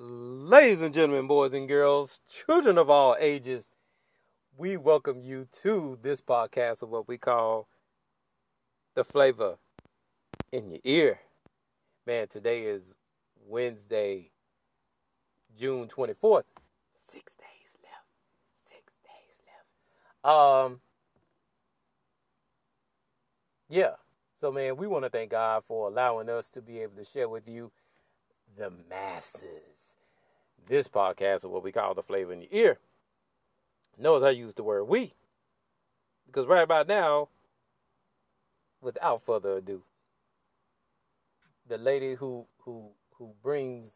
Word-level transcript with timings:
Ladies 0.00 0.80
and 0.80 0.94
gentlemen, 0.94 1.26
boys 1.26 1.52
and 1.52 1.66
girls, 1.66 2.20
children 2.28 2.78
of 2.78 2.88
all 2.88 3.16
ages, 3.18 3.68
we 4.56 4.76
welcome 4.76 5.20
you 5.20 5.48
to 5.50 5.98
this 6.00 6.20
podcast 6.20 6.82
of 6.82 6.90
what 6.90 7.08
we 7.08 7.18
call 7.18 7.66
the 8.94 9.02
flavor 9.02 9.56
in 10.52 10.70
your 10.70 10.78
ear. 10.84 11.18
Man, 12.06 12.28
today 12.28 12.62
is 12.62 12.94
Wednesday, 13.44 14.30
June 15.58 15.88
24th. 15.88 16.44
Six 17.04 17.34
days 17.34 17.74
left. 17.82 18.06
Six 18.62 19.00
days 19.02 19.40
left. 19.48 20.32
Um, 20.32 20.80
yeah. 23.68 23.94
So, 24.40 24.52
man, 24.52 24.76
we 24.76 24.86
want 24.86 25.06
to 25.06 25.10
thank 25.10 25.32
God 25.32 25.64
for 25.64 25.88
allowing 25.88 26.28
us 26.28 26.50
to 26.50 26.62
be 26.62 26.78
able 26.78 26.94
to 26.94 27.04
share 27.04 27.28
with 27.28 27.48
you 27.48 27.72
the 28.56 28.72
masses. 28.88 29.87
This 30.68 30.86
podcast 30.86 31.36
is 31.36 31.44
what 31.46 31.62
we 31.62 31.72
call 31.72 31.94
the 31.94 32.02
flavor 32.02 32.30
in 32.30 32.42
your 32.42 32.50
ear. 32.52 32.78
Notice 33.96 34.26
I 34.26 34.30
use 34.30 34.52
the 34.52 34.62
word 34.62 34.84
we. 34.84 35.14
Because 36.26 36.46
right 36.46 36.62
about 36.62 36.86
now, 36.86 37.28
without 38.82 39.22
further 39.22 39.56
ado, 39.56 39.82
the 41.66 41.78
lady 41.78 42.14
who 42.14 42.46
who 42.58 42.90
who 43.14 43.32
brings 43.42 43.92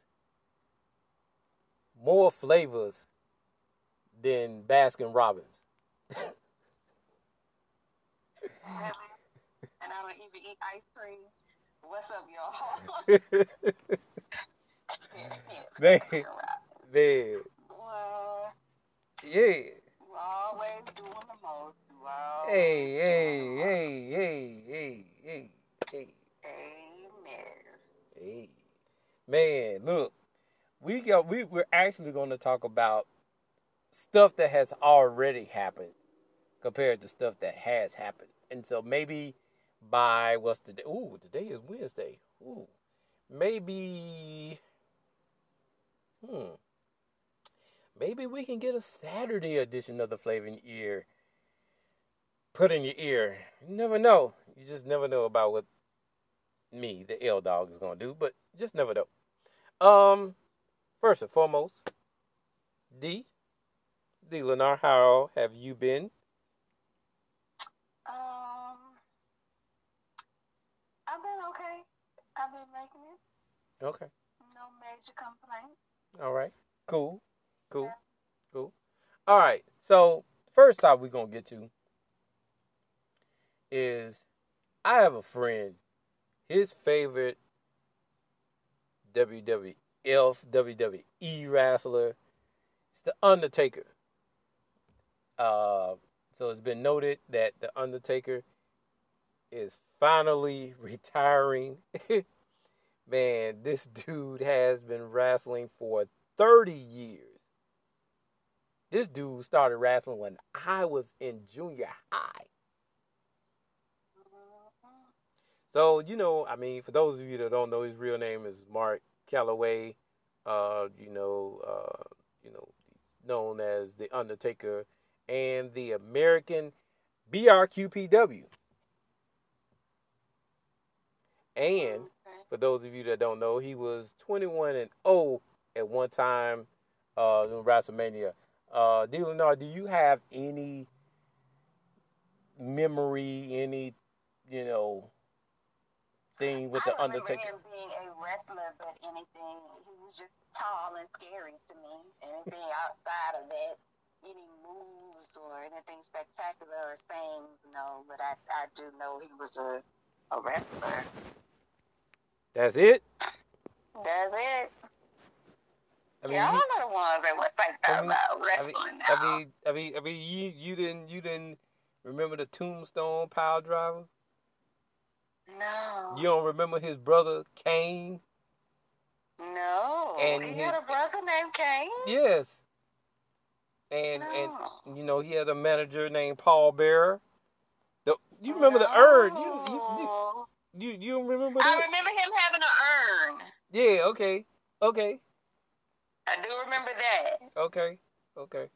more 2.02 2.30
flavors 2.30 3.04
than 4.22 4.62
Baskin 4.62 5.14
Robbins. 5.14 5.60
and 6.08 6.22
I 9.82 10.02
don't 10.02 10.16
even 10.16 10.40
eat 10.50 10.58
ice 10.74 10.88
cream. 10.96 11.18
What's 11.82 12.10
up, 12.10 12.26
y'all? 12.32 13.46
man, 15.80 16.00
Baskin 16.00 16.24
man, 16.92 17.38
Well, 17.70 18.52
yeah. 19.24 19.62
always 20.18 20.84
doing 20.96 21.10
the 21.12 21.38
most. 21.42 21.76
Always 22.04 22.54
Hey, 22.54 22.94
hey, 22.94 23.38
doing 23.38 23.56
the 23.56 23.62
most. 23.62 23.64
hey, 23.64 24.10
hey, 24.10 24.64
hey, 24.68 25.06
hey, 25.24 25.50
hey, 25.92 26.14
Amen. 26.44 27.64
hey. 28.16 28.50
Man, 29.28 29.80
look, 29.84 30.12
we 30.80 31.00
got 31.00 31.28
we 31.28 31.44
we're 31.44 31.66
actually 31.72 32.12
going 32.12 32.30
to 32.30 32.38
talk 32.38 32.64
about 32.64 33.06
stuff 33.92 34.36
that 34.36 34.50
has 34.50 34.72
already 34.82 35.44
happened 35.44 35.92
compared 36.62 37.00
to 37.02 37.08
stuff 37.08 37.34
that 37.40 37.56
has 37.56 37.94
happened. 37.94 38.30
And 38.50 38.66
so 38.66 38.82
maybe 38.82 39.34
by 39.90 40.36
what's 40.38 40.60
the 40.60 40.72
day? 40.74 40.82
Ooh, 40.86 41.18
today 41.20 41.46
is 41.46 41.60
Wednesday. 41.66 42.18
Ooh, 42.42 42.68
maybe. 43.30 44.60
Hmm. 46.28 46.61
Maybe 48.02 48.26
we 48.26 48.44
can 48.44 48.58
get 48.58 48.74
a 48.74 48.80
Saturday 48.80 49.58
edition 49.58 50.00
of 50.00 50.10
the 50.10 50.18
Flavor 50.18 50.48
in 50.48 50.54
Your 50.54 50.76
Ear. 50.76 51.06
Put 52.52 52.72
in 52.72 52.82
your 52.82 52.96
ear. 52.98 53.36
You 53.60 53.76
never 53.76 53.96
know. 53.96 54.34
You 54.56 54.66
just 54.66 54.84
never 54.84 55.06
know 55.06 55.24
about 55.24 55.52
what 55.52 55.66
me, 56.72 57.04
the 57.06 57.24
L 57.24 57.40
dog, 57.40 57.70
is 57.70 57.78
gonna 57.78 57.94
do. 57.94 58.16
But 58.18 58.34
just 58.58 58.74
never 58.74 58.92
know. 58.92 59.86
Um, 59.86 60.34
first 61.00 61.22
and 61.22 61.30
foremost, 61.30 61.92
D, 63.00 63.24
D 64.28 64.40
Lennar, 64.40 64.80
how 64.80 65.30
have 65.36 65.54
you 65.54 65.76
been? 65.76 66.10
Um, 68.04 68.98
I've 71.06 71.22
been 71.22 71.40
okay. 71.50 71.82
I've 72.36 72.50
been 72.50 72.66
making 72.74 73.02
it. 73.14 73.84
Okay. 73.86 74.06
No 74.56 74.62
major 74.80 75.12
complaints. 75.16 75.78
All 76.20 76.32
right. 76.32 76.50
Cool. 76.88 77.22
Cool. 77.72 77.90
Cool. 78.52 78.72
All 79.26 79.38
right. 79.38 79.64
So 79.80 80.24
first 80.54 80.80
topic 80.80 81.00
we're 81.00 81.08
gonna 81.08 81.32
get 81.32 81.46
to 81.46 81.70
is 83.70 84.20
I 84.84 84.96
have 84.98 85.14
a 85.14 85.22
friend. 85.22 85.76
His 86.50 86.74
favorite 86.84 87.38
WWF 89.14 89.74
WWE 90.04 91.50
wrestler 91.50 92.16
is 92.94 93.02
the 93.04 93.14
Undertaker. 93.22 93.86
Uh, 95.38 95.94
so 96.34 96.50
it's 96.50 96.60
been 96.60 96.82
noted 96.82 97.20
that 97.30 97.54
the 97.60 97.70
Undertaker 97.74 98.42
is 99.50 99.78
finally 99.98 100.74
retiring. 100.80 101.78
Man, 103.10 103.62
this 103.62 103.86
dude 103.86 104.42
has 104.42 104.82
been 104.82 105.10
wrestling 105.10 105.70
for 105.78 106.04
30 106.36 106.72
years. 106.72 107.31
This 108.92 109.08
dude 109.08 109.42
started 109.42 109.78
wrestling 109.78 110.18
when 110.18 110.36
I 110.66 110.84
was 110.84 111.06
in 111.18 111.40
junior 111.50 111.88
high. 112.12 112.44
So, 115.72 116.00
you 116.00 116.14
know, 116.14 116.46
I 116.46 116.56
mean, 116.56 116.82
for 116.82 116.90
those 116.90 117.18
of 117.18 117.26
you 117.26 117.38
that 117.38 117.52
don't 117.52 117.70
know, 117.70 117.84
his 117.84 117.96
real 117.96 118.18
name 118.18 118.44
is 118.44 118.66
Mark 118.70 119.00
Calaway. 119.32 119.94
Uh, 120.44 120.88
you 120.98 121.08
know, 121.08 121.62
uh, 121.66 122.02
you 122.44 122.52
know, 122.52 122.68
known 123.26 123.60
as 123.60 123.94
the 123.94 124.14
Undertaker 124.14 124.84
and 125.26 125.72
the 125.72 125.92
American 125.92 126.72
BRQPW. 127.32 128.44
And 131.56 132.02
for 132.50 132.58
those 132.58 132.84
of 132.84 132.94
you 132.94 133.04
that 133.04 133.20
don't 133.20 133.40
know, 133.40 133.56
he 133.56 133.74
was 133.74 134.14
21 134.18 134.76
and 134.76 134.90
0 135.06 135.40
at 135.74 135.88
one 135.88 136.10
time 136.10 136.66
uh, 137.16 137.44
in 137.46 137.64
WrestleMania. 137.64 138.32
Uh, 138.72 139.04
D. 139.06 139.18
Leonard, 139.18 139.60
do 139.60 139.66
you 139.66 139.86
have 139.86 140.20
any 140.32 140.88
memory, 142.58 143.48
any, 143.52 143.92
you 144.48 144.64
know, 144.64 145.10
thing 146.38 146.70
with 146.70 146.82
the 146.84 146.96
I 146.96 147.04
remember 147.04 147.20
Undertaker? 147.20 147.52
him 147.52 147.60
being 147.68 147.92
a 148.00 148.08
wrestler, 148.16 148.72
but 148.78 148.96
anything, 149.04 149.60
he 149.84 149.92
was 150.00 150.16
just 150.16 150.32
tall 150.56 150.96
and 150.96 151.06
scary 151.12 151.52
to 151.68 151.74
me. 151.84 151.94
Anything 152.24 152.64
outside 152.82 153.44
of 153.44 153.48
that, 153.52 153.76
any 154.24 154.48
moves 154.64 155.28
or 155.36 155.60
anything 155.60 156.00
spectacular 156.00 156.96
or 156.96 156.96
sayings, 157.10 157.60
no. 157.76 158.08
But 158.08 158.24
I, 158.24 158.40
I 158.56 158.72
do 158.74 158.84
know 158.98 159.20
he 159.20 159.28
was 159.38 159.56
a, 159.60 159.82
a 160.34 160.40
wrestler. 160.40 161.04
That's 162.54 162.76
it? 162.76 163.02
That's 164.02 164.32
it. 164.32 164.72
I 166.22 166.26
mean, 166.28 166.36
yeah, 166.36 166.52
you- 166.52 166.62
I'm 166.76 166.88
the 166.88 166.94
ones 166.94 167.22
that 167.22 167.36
was 167.36 167.50
like 167.58 167.74
I 167.84 167.92
that 167.92 168.02
mean- 168.02 168.10
about 168.10 168.30
I 168.30 168.34
mean, 168.36 168.44
wrestling 168.46 168.98
now. 168.98 169.04
I 169.08 169.38
mean, 169.38 169.52
I 169.66 169.72
mean, 169.72 169.96
I 169.96 170.00
mean, 170.00 170.16
you, 170.16 170.52
you 170.56 170.76
didn't, 170.76 171.08
you 171.10 171.20
didn't 171.20 171.58
remember 172.04 172.36
the 172.36 172.46
Tombstone 172.46 173.28
Piledriver? 173.28 174.04
no. 175.58 176.14
You 176.16 176.22
don't 176.24 176.44
remember 176.44 176.78
his 176.80 176.96
brother 176.96 177.44
Kane? 177.64 178.20
no. 179.40 180.16
and 180.20 180.44
he 180.44 180.52
he- 180.52 180.60
had 180.60 180.74
a 180.74 180.82
brother 180.82 181.18
named 181.24 181.52
Kane? 181.52 181.88
Yes. 182.06 182.58
And 183.90 184.22
No. 184.22 184.68
and 184.86 184.96
you 184.96 185.04
know 185.04 185.20
he 185.20 185.32
had 185.32 185.48
a 185.48 185.54
manager 185.54 186.08
named 186.08 186.38
Paul 186.38 186.72
Bearer. 186.72 187.20
The, 188.04 188.16
you 188.40 188.54
remember 188.54 188.78
the 188.78 188.90
urn? 188.96 189.34
You 189.36 189.60
you 189.66 190.08
you, 190.78 190.90
you, 190.92 190.98
you 191.00 191.18
remember 191.22 191.60
I 191.62 191.74
remember 191.74 192.10
him 192.10 192.30
having 192.36 192.62
an 192.62 193.38
urn. 193.38 193.38
Yeah. 193.72 194.02
Okay. 194.06 194.46
Okay. 194.80 195.18
I 196.26 196.36
do 196.36 196.48
remember 196.64 196.90
that. 196.96 197.60
Okay. 197.60 197.98
Okay. 198.36 198.66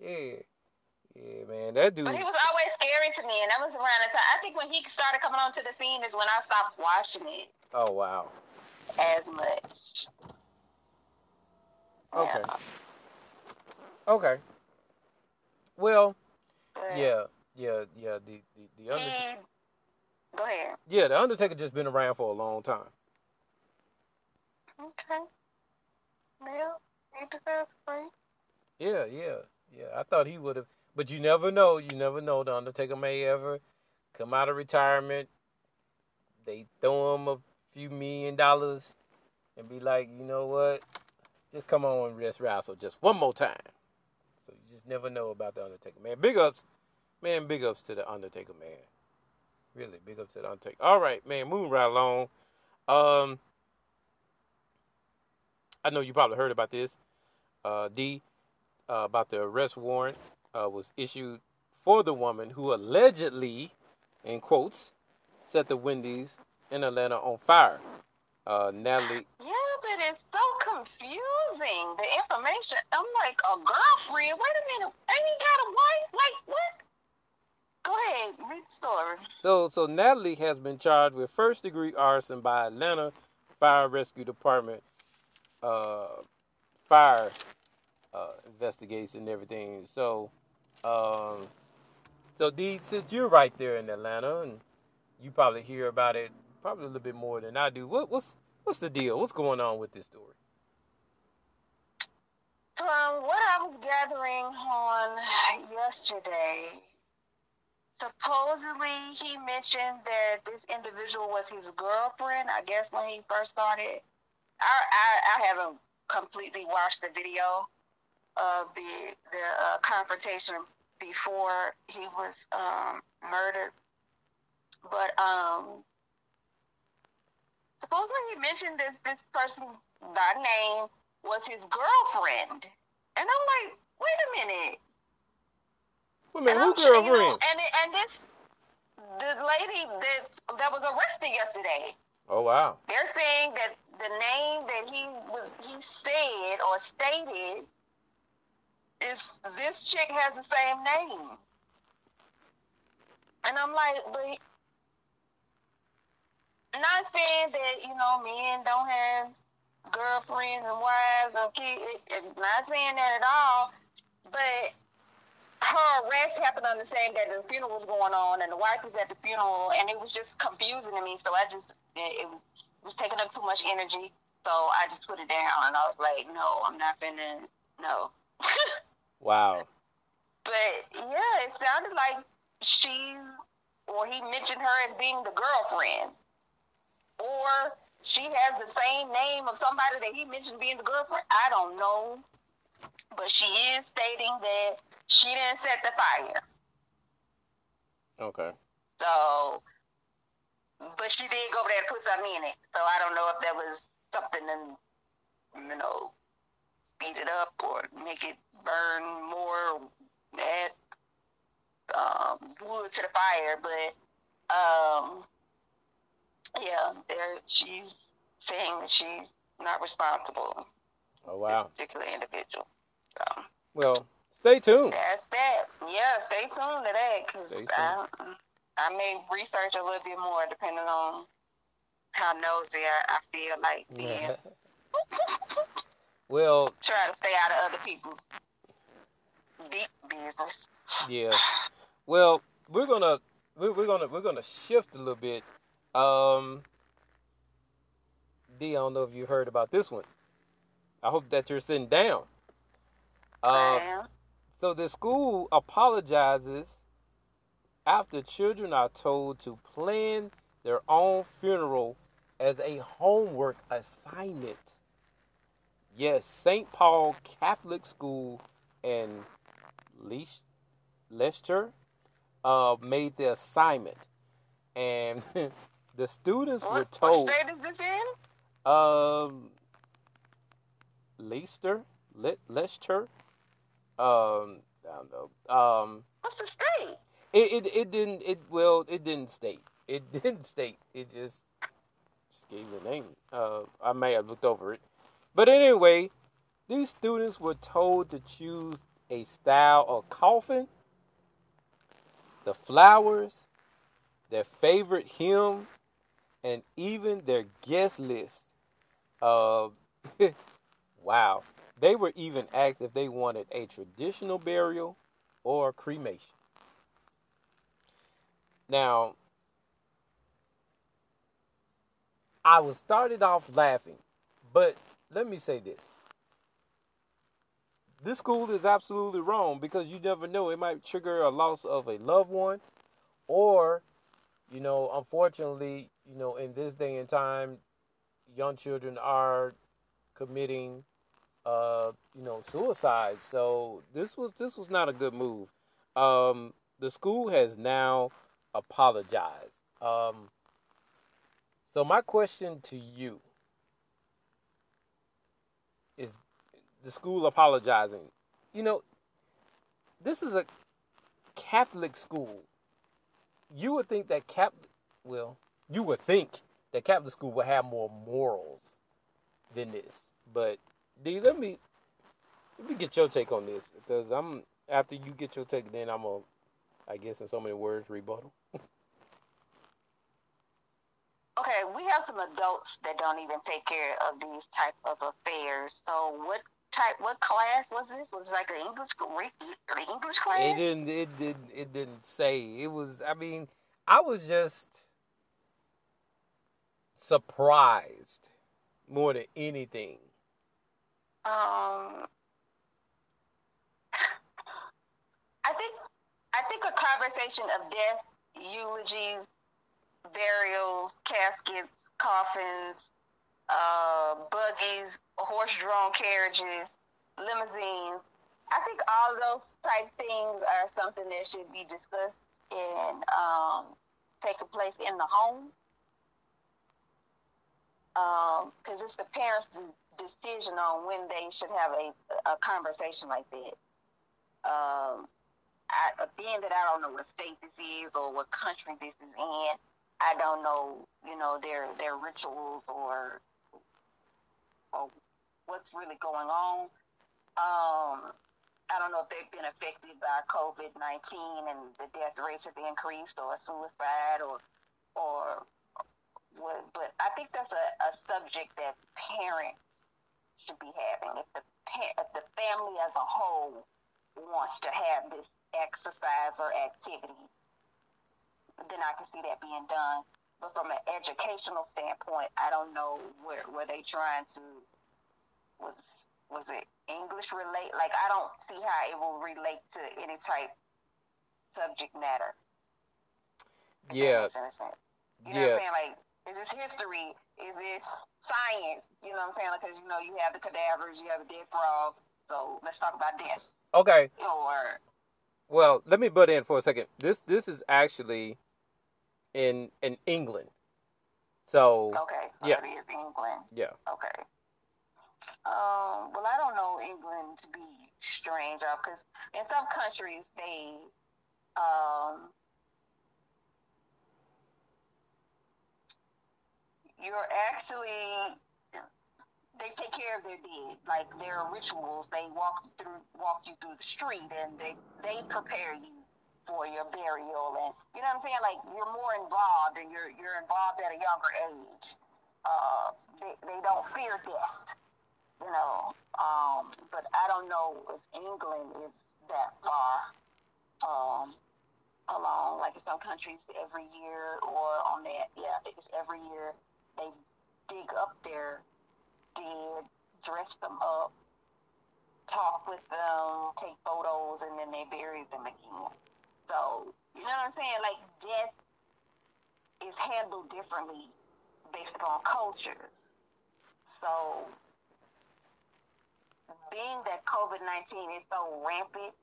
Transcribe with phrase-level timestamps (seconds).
[0.00, 0.40] Yeah.
[1.14, 1.74] Yeah, man.
[1.74, 2.06] That dude.
[2.06, 4.28] But he was always scary to me, and that was around the time.
[4.36, 7.48] I think when he started coming onto the scene is when I stopped watching it
[7.74, 8.30] Oh wow.
[8.98, 10.06] as much.
[12.16, 12.40] Okay.
[12.44, 12.56] Yeah.
[14.08, 14.36] Okay.
[15.76, 16.16] Well,
[16.74, 18.18] But yeah, yeah, yeah.
[18.24, 19.38] The the, the Undertaker.
[20.36, 20.76] Go ahead.
[20.88, 22.88] Yeah, the Undertaker just been around for a long time.
[24.80, 25.24] Okay.
[27.30, 28.08] Deserves free.
[28.78, 29.36] Yeah, yeah,
[29.76, 29.86] yeah.
[29.94, 30.66] I thought he would have,
[30.96, 31.78] but you never know.
[31.78, 32.42] You never know.
[32.42, 33.60] The Undertaker may ever
[34.16, 35.28] come out of retirement.
[36.46, 37.36] They throw him a
[37.72, 38.94] few million dollars
[39.56, 40.82] and be like, you know what?
[41.52, 43.56] Just come on and rest wrestle just one more time.
[44.46, 46.16] So you just never know about the Undertaker, man.
[46.20, 46.64] Big ups,
[47.22, 47.46] man.
[47.46, 48.78] Big ups to the Undertaker, man.
[49.74, 50.82] Really, big ups to the Undertaker.
[50.82, 51.48] All right, man.
[51.48, 52.28] Moving right along.
[52.88, 53.38] Um,
[55.82, 56.98] I know you probably heard about this.
[57.64, 58.22] Uh, D,
[58.88, 60.18] uh, about the arrest warrant
[60.54, 61.40] uh, was issued
[61.84, 63.72] for the woman who allegedly,
[64.24, 64.92] in quotes,
[65.44, 66.36] set the Wendy's
[66.70, 67.80] in Atlanta on fire.
[68.46, 69.26] Uh, Natalie.
[69.40, 70.38] Yeah, but it's so
[70.72, 71.96] confusing.
[71.96, 72.78] The information.
[72.92, 74.32] I'm like a girlfriend.
[74.32, 74.94] Wait a minute.
[75.08, 76.10] Ain't he got a wife?
[76.12, 76.80] Like what?
[77.82, 79.16] Go ahead, read the story.
[79.38, 83.12] So, so Natalie has been charged with first degree arson by Atlanta
[83.58, 84.82] Fire Rescue Department
[85.62, 86.06] uh,
[86.88, 87.30] fire
[88.12, 89.84] uh, investigation and everything.
[89.84, 90.30] So,
[90.84, 91.46] um,
[92.38, 94.60] so D, since you're right there in Atlanta, and
[95.22, 96.30] you probably hear about it
[96.62, 97.86] probably a little bit more than I do.
[97.86, 98.34] What, what's
[98.64, 99.18] what's the deal?
[99.18, 100.34] What's going on with this story?
[102.76, 105.18] From what I was gathering on
[105.70, 106.80] yesterday,
[108.00, 112.48] supposedly he mentioned that this individual was his girlfriend.
[112.48, 114.00] I guess when he first started,
[114.60, 115.78] I I, I haven't
[116.08, 117.66] completely watched the video
[118.36, 120.56] of the the uh, confrontation
[121.00, 123.72] before he was um, murdered,
[124.90, 125.80] but um,
[127.80, 129.64] supposedly he mentioned that this person
[130.00, 130.86] by name
[131.24, 132.64] was his girlfriend,
[133.16, 134.78] and I'm like, wait a minute.
[136.34, 137.40] Wait a minute, who I'm you know, girlfriend?
[137.42, 138.20] and and this
[139.18, 141.96] the lady that that was arrested yesterday.
[142.28, 142.76] Oh wow.
[142.86, 145.04] They're saying that the name that he
[145.68, 147.64] he said or stated
[149.00, 151.28] is this chick has the same name.
[153.44, 154.36] And I'm like, but
[156.80, 159.28] not saying that, you know, men don't have
[159.92, 161.82] girlfriends and wives or kids.
[162.36, 163.72] Not saying that at all.
[164.30, 164.72] But
[165.62, 168.84] her arrest happened on the same day the funeral was going on, and the wife
[168.84, 171.16] was at the funeral, and it was just confusing to me.
[171.24, 172.44] So I just, it, was,
[172.84, 174.12] was taking up too much energy.
[174.44, 177.44] So I just put it down, and I was like, no, I'm not finna,
[177.80, 178.10] no.
[179.20, 179.66] Wow.
[180.44, 182.24] but yeah, it sounded like
[182.62, 183.16] she,
[183.86, 186.10] or he mentioned her as being the girlfriend,
[187.18, 191.22] or she has the same name of somebody that he mentioned being the girlfriend.
[191.30, 192.18] I don't know,
[193.14, 193.44] but she
[193.76, 196.40] is stating that she didn't set the fire.
[198.20, 198.50] Okay.
[199.00, 199.62] So,
[200.80, 202.56] but she did go over there and put something in it.
[202.72, 203.82] So I don't know if that was
[204.12, 204.58] something to,
[205.68, 206.10] you know,
[206.96, 209.80] speed it up or make it burn more,
[210.38, 210.72] add
[211.94, 213.56] um, wood to the fire.
[213.60, 213.92] But
[214.52, 215.24] um,
[216.60, 218.08] yeah, there she's
[218.48, 219.28] saying that she's
[219.60, 220.66] not responsible.
[221.26, 221.64] Oh wow.
[221.64, 222.66] Particular individual.
[223.18, 223.42] So
[223.74, 224.06] Well,
[224.40, 224.92] stay tuned.
[224.92, 225.64] that's that.
[225.86, 227.68] Yeah, stay tuned to that because Stay tuned.
[227.76, 228.34] I,
[228.80, 231.26] I may research a little bit more depending on
[232.12, 234.36] how nosy I, I feel like being.
[236.28, 238.18] well, Try to stay out of other people's
[239.70, 240.66] deep business.
[241.08, 241.36] yeah.
[242.06, 243.18] Well, we're gonna
[243.56, 245.44] we're, we're gonna we're gonna shift a little bit.
[245.94, 246.62] Um,
[248.58, 250.04] D, I don't know if you heard about this one.
[251.02, 252.22] I hope that you're sitting down.
[253.42, 254.02] Uh, Man.
[254.60, 256.78] So the school apologizes
[257.86, 260.30] after children are told to plan
[260.62, 261.96] their own funeral
[262.38, 264.58] as a homework assignment.
[265.96, 266.70] Yes, St.
[266.72, 268.40] Paul Catholic School
[268.82, 269.10] in
[270.02, 270.40] Leic-
[271.10, 271.70] Leicester
[272.44, 273.96] uh, made the assignment,
[274.76, 275.22] and
[275.96, 277.28] the students were What, what told.
[277.28, 278.70] state is this in?
[278.72, 279.50] Um,
[281.18, 281.82] Leicester,
[282.14, 283.08] Le- Leicester.
[283.98, 285.54] Um, I don't know.
[285.54, 286.96] Um, What's the state?
[287.32, 291.42] It, it it didn't it well it didn't state it didn't state it just
[292.32, 293.04] just gave the name.
[293.32, 294.80] Uh, I may have looked over it,
[295.34, 296.10] but anyway,
[296.68, 300.68] these students were told to choose a style of coffin,
[302.44, 303.44] the flowers,
[304.30, 305.66] their favorite hymn,
[306.44, 308.42] and even their guest list.
[309.20, 309.68] Uh,
[311.02, 311.42] wow.
[311.80, 314.96] They were even asked if they wanted a traditional burial
[315.44, 316.30] or cremation.
[318.70, 319.16] Now,
[322.44, 323.98] I was started off laughing,
[324.52, 324.76] but
[325.12, 325.80] let me say this.
[328.02, 330.50] This school is absolutely wrong because you never know.
[330.50, 332.60] It might trigger a loss of a loved one,
[333.26, 333.82] or,
[334.52, 337.58] you know, unfortunately, you know, in this day and time,
[338.36, 339.54] young children are
[340.14, 340.84] committing,
[341.44, 343.16] uh, you know, suicide.
[343.20, 345.48] So this was this was not a good move.
[345.96, 348.10] Um, the school has now
[348.54, 349.60] apologized.
[349.80, 350.28] Um,
[351.74, 353.20] so my question to you
[355.96, 356.12] is
[356.82, 358.10] the school apologizing.
[358.52, 358.82] You know,
[360.02, 360.44] this is a
[361.36, 362.42] Catholic school.
[363.54, 364.54] You would think that Cap,
[365.04, 365.36] well,
[365.68, 366.40] you would think
[366.72, 368.62] that Catholic school would have more morals
[369.54, 370.10] than this.
[370.32, 370.58] But
[371.02, 371.58] D, let me
[372.58, 375.88] let me get your take on this because I'm after you get your take, then
[375.88, 376.22] I'm gonna,
[376.88, 378.32] I guess, in so many words, rebuttal.
[381.38, 385.82] Okay, we have some adults that don't even take care of these type of affairs.
[385.86, 386.40] So what
[386.72, 388.10] type what class was this?
[388.12, 390.40] Was it like an English the English class?
[390.40, 392.62] It didn't it didn't it didn't say.
[392.62, 393.48] It was I mean,
[393.86, 394.68] I was just
[396.96, 398.28] surprised
[398.88, 399.98] more than anything.
[401.24, 402.06] Um
[405.44, 405.74] I think
[406.32, 408.04] I think a conversation of death,
[408.36, 409.26] eulogies,
[410.14, 412.80] burials, caskets, coffins,
[413.48, 416.70] uh, buggies, horse-drawn carriages,
[417.18, 418.00] limousines.
[418.50, 422.18] I think all those type things are something that should be discussed
[422.50, 423.76] and um,
[424.22, 425.52] taking place in the home.
[427.94, 429.48] Because um, it's the parents'
[429.98, 431.92] decision on when they should have a,
[432.30, 433.54] a conversation like that.
[434.46, 435.06] Um,
[435.70, 439.12] I, being that I don't know what state this is or what country this is
[439.14, 439.54] in,
[440.00, 443.20] I don't know, you know, their their rituals or
[444.72, 444.88] or
[445.46, 446.68] what's really going on.
[447.36, 448.12] Um,
[448.70, 452.56] I don't know if they've been affected by COVID nineteen and the death rates have
[452.56, 454.40] increased, or suicide, or
[454.96, 455.44] or
[456.36, 456.64] what.
[456.72, 459.84] But I think that's a, a subject that parents
[460.38, 461.20] should be having.
[461.20, 461.42] If the
[462.00, 463.66] if the family as a whole
[464.16, 467.20] wants to have this exercise or activity,
[468.68, 470.04] then I can see that being done.
[470.40, 474.42] But from an educational standpoint, I don't know where were they trying to
[475.60, 475.76] was
[476.32, 477.72] was it English relate?
[477.76, 480.52] Like I don't see how it will relate to any type
[481.52, 482.32] subject matter.
[483.92, 484.28] Yeah.
[484.32, 485.52] You know yeah.
[485.52, 485.76] what I'm saying?
[485.76, 485.92] Like,
[486.32, 487.12] is this history?
[487.36, 487.84] Is this
[488.24, 488.84] science?
[489.04, 489.52] You know what I'm saying?
[489.60, 492.00] Because like, you know you have the cadavers, you have the dead frog.
[492.28, 493.44] So let's talk about death.
[493.74, 494.08] Okay.
[494.22, 494.80] Or
[495.48, 496.86] well, let me butt in for a second.
[496.98, 498.38] This this is actually
[499.34, 500.48] in in England.
[501.46, 502.58] So okay, so yeah.
[502.62, 503.42] it is England.
[503.52, 503.74] Yeah.
[503.90, 504.22] Okay.
[505.46, 509.00] Um, well, I don't know England to be strange, because
[509.34, 510.76] in some countries they
[511.56, 512.28] um,
[517.02, 518.36] you're actually
[519.58, 522.08] they take care of their dead, like their rituals.
[522.12, 525.99] They walk through walk you through the street, and they they prepare you
[526.50, 528.42] for your burial and you know what I'm saying?
[528.42, 531.94] Like you're more involved and you're you're involved at a younger age.
[532.42, 532.90] Uh,
[533.22, 534.66] they they don't fear death,
[535.38, 535.94] you know.
[536.18, 538.98] Um, but I don't know if England is
[539.30, 540.10] that far
[540.82, 541.30] um,
[542.10, 542.58] along.
[542.58, 546.50] Like some countries, every year or on that, yeah, I think it's every year
[546.98, 547.14] they
[547.70, 548.58] dig up their
[549.38, 549.86] dead,
[550.26, 551.14] dress them up,
[552.26, 556.09] talk with them, take photos, and then they bury them again.
[556.50, 557.78] So, you know what I'm saying?
[557.78, 558.54] Like, death
[559.86, 561.06] is handled differently
[561.70, 562.90] based upon cultures.
[564.02, 564.50] So,
[566.74, 569.14] being that COVID 19 is so rampant,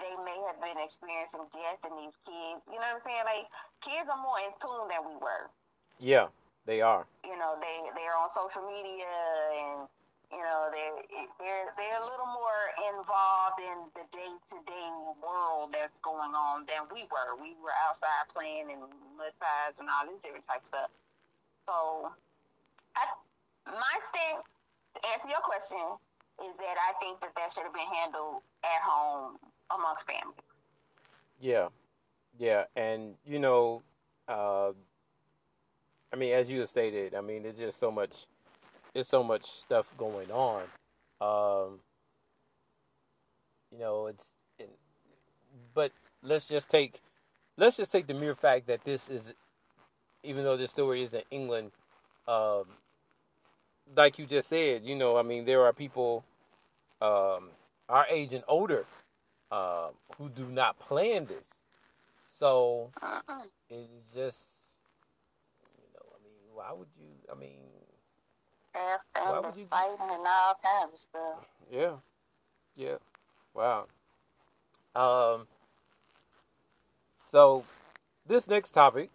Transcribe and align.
they 0.00 0.14
may 0.24 0.40
have 0.48 0.56
been 0.64 0.80
experiencing 0.80 1.44
death 1.52 1.84
in 1.84 1.92
these 2.00 2.16
kids. 2.24 2.64
You 2.64 2.80
know 2.80 2.88
what 2.88 2.96
I'm 2.96 3.04
saying? 3.04 3.24
Like, 3.28 3.52
kids 3.84 4.08
are 4.08 4.20
more 4.20 4.40
in 4.40 4.56
tune 4.56 4.88
than 4.88 5.04
we 5.04 5.20
were. 5.20 5.52
Yeah, 6.00 6.32
they 6.64 6.80
are. 6.80 7.04
You 7.28 7.36
know, 7.36 7.60
they, 7.60 7.92
they're 7.92 8.16
on 8.16 8.32
social 8.32 8.64
media 8.64 9.04
and 9.04 9.84
you 10.28 10.42
know 10.44 10.68
they're 10.68 11.00
they're 11.40 11.68
they're 11.76 12.00
a 12.00 12.06
little 12.06 12.28
more 12.28 12.62
involved 12.92 13.60
in 13.64 13.88
the 13.96 14.04
day 14.12 14.32
to 14.52 14.56
day 14.68 14.88
world 15.24 15.72
that's 15.72 15.96
going 16.04 16.36
on 16.36 16.68
than 16.68 16.84
we 16.92 17.08
were. 17.08 17.36
We 17.40 17.56
were 17.60 17.72
outside 17.88 18.28
playing 18.32 18.68
in 18.68 18.80
mud 19.16 19.32
pies 19.40 19.80
and 19.80 19.88
all 19.88 20.04
this 20.04 20.20
different 20.20 20.44
type 20.44 20.64
stuff. 20.64 20.92
So, 21.64 22.12
I, 22.96 23.04
my 23.66 23.96
stance 24.12 24.44
to 24.96 24.98
answer 25.12 25.28
your 25.28 25.44
question 25.44 25.96
is 26.44 26.52
that 26.60 26.76
I 26.76 26.92
think 27.00 27.20
that 27.20 27.32
that 27.36 27.52
should 27.52 27.64
have 27.64 27.74
been 27.74 27.88
handled 27.88 28.44
at 28.64 28.80
home 28.84 29.40
amongst 29.72 30.06
family. 30.06 30.36
Yeah, 31.40 31.68
yeah, 32.38 32.64
and 32.76 33.14
you 33.24 33.38
know, 33.38 33.82
uh, 34.28 34.72
I 36.12 36.16
mean, 36.16 36.32
as 36.32 36.50
you 36.50 36.64
stated, 36.66 37.14
I 37.14 37.20
mean, 37.20 37.42
there's 37.42 37.58
just 37.58 37.80
so 37.80 37.90
much 37.90 38.26
there's 38.98 39.06
so 39.06 39.22
much 39.22 39.46
stuff 39.46 39.94
going 39.96 40.28
on. 40.32 40.62
Um, 41.20 41.78
you 43.70 43.78
know, 43.78 44.08
it's, 44.08 44.32
it, 44.58 44.68
but 45.72 45.92
let's 46.24 46.48
just 46.48 46.68
take, 46.68 47.00
let's 47.56 47.76
just 47.76 47.92
take 47.92 48.08
the 48.08 48.14
mere 48.14 48.34
fact 48.34 48.66
that 48.66 48.82
this 48.82 49.08
is, 49.08 49.34
even 50.24 50.42
though 50.42 50.56
this 50.56 50.72
story 50.72 51.04
is 51.04 51.14
in 51.14 51.22
England, 51.30 51.70
um, 52.26 52.64
like 53.94 54.18
you 54.18 54.26
just 54.26 54.48
said, 54.48 54.82
you 54.84 54.96
know, 54.96 55.16
I 55.16 55.22
mean, 55.22 55.44
there 55.44 55.62
are 55.62 55.72
people, 55.72 56.24
um, 57.00 57.50
our 57.88 58.04
age 58.10 58.32
and 58.32 58.42
older, 58.48 58.84
uh, 59.52 59.90
who 60.16 60.28
do 60.28 60.46
not 60.46 60.76
plan 60.80 61.24
this. 61.26 61.46
So 62.30 62.90
uh-uh. 63.00 63.42
it's 63.70 64.12
just, 64.12 64.48
you 65.76 65.86
know, 65.94 66.04
I 66.12 66.18
mean, 66.24 66.42
why 66.52 66.72
would 66.76 66.88
you? 66.98 67.06
I 67.32 67.38
mean, 67.38 67.60
and, 68.74 69.00
and 69.16 69.44
the 69.44 69.64
fighting 69.66 69.96
and 70.00 70.26
all 70.26 70.54
kinds 70.62 70.92
of 70.92 70.98
stuff. 70.98 71.46
Yeah, 71.70 71.92
yeah. 72.76 72.96
Wow. 73.54 73.86
Um. 74.94 75.46
So, 77.30 77.64
this 78.26 78.48
next 78.48 78.70
topic, 78.70 79.10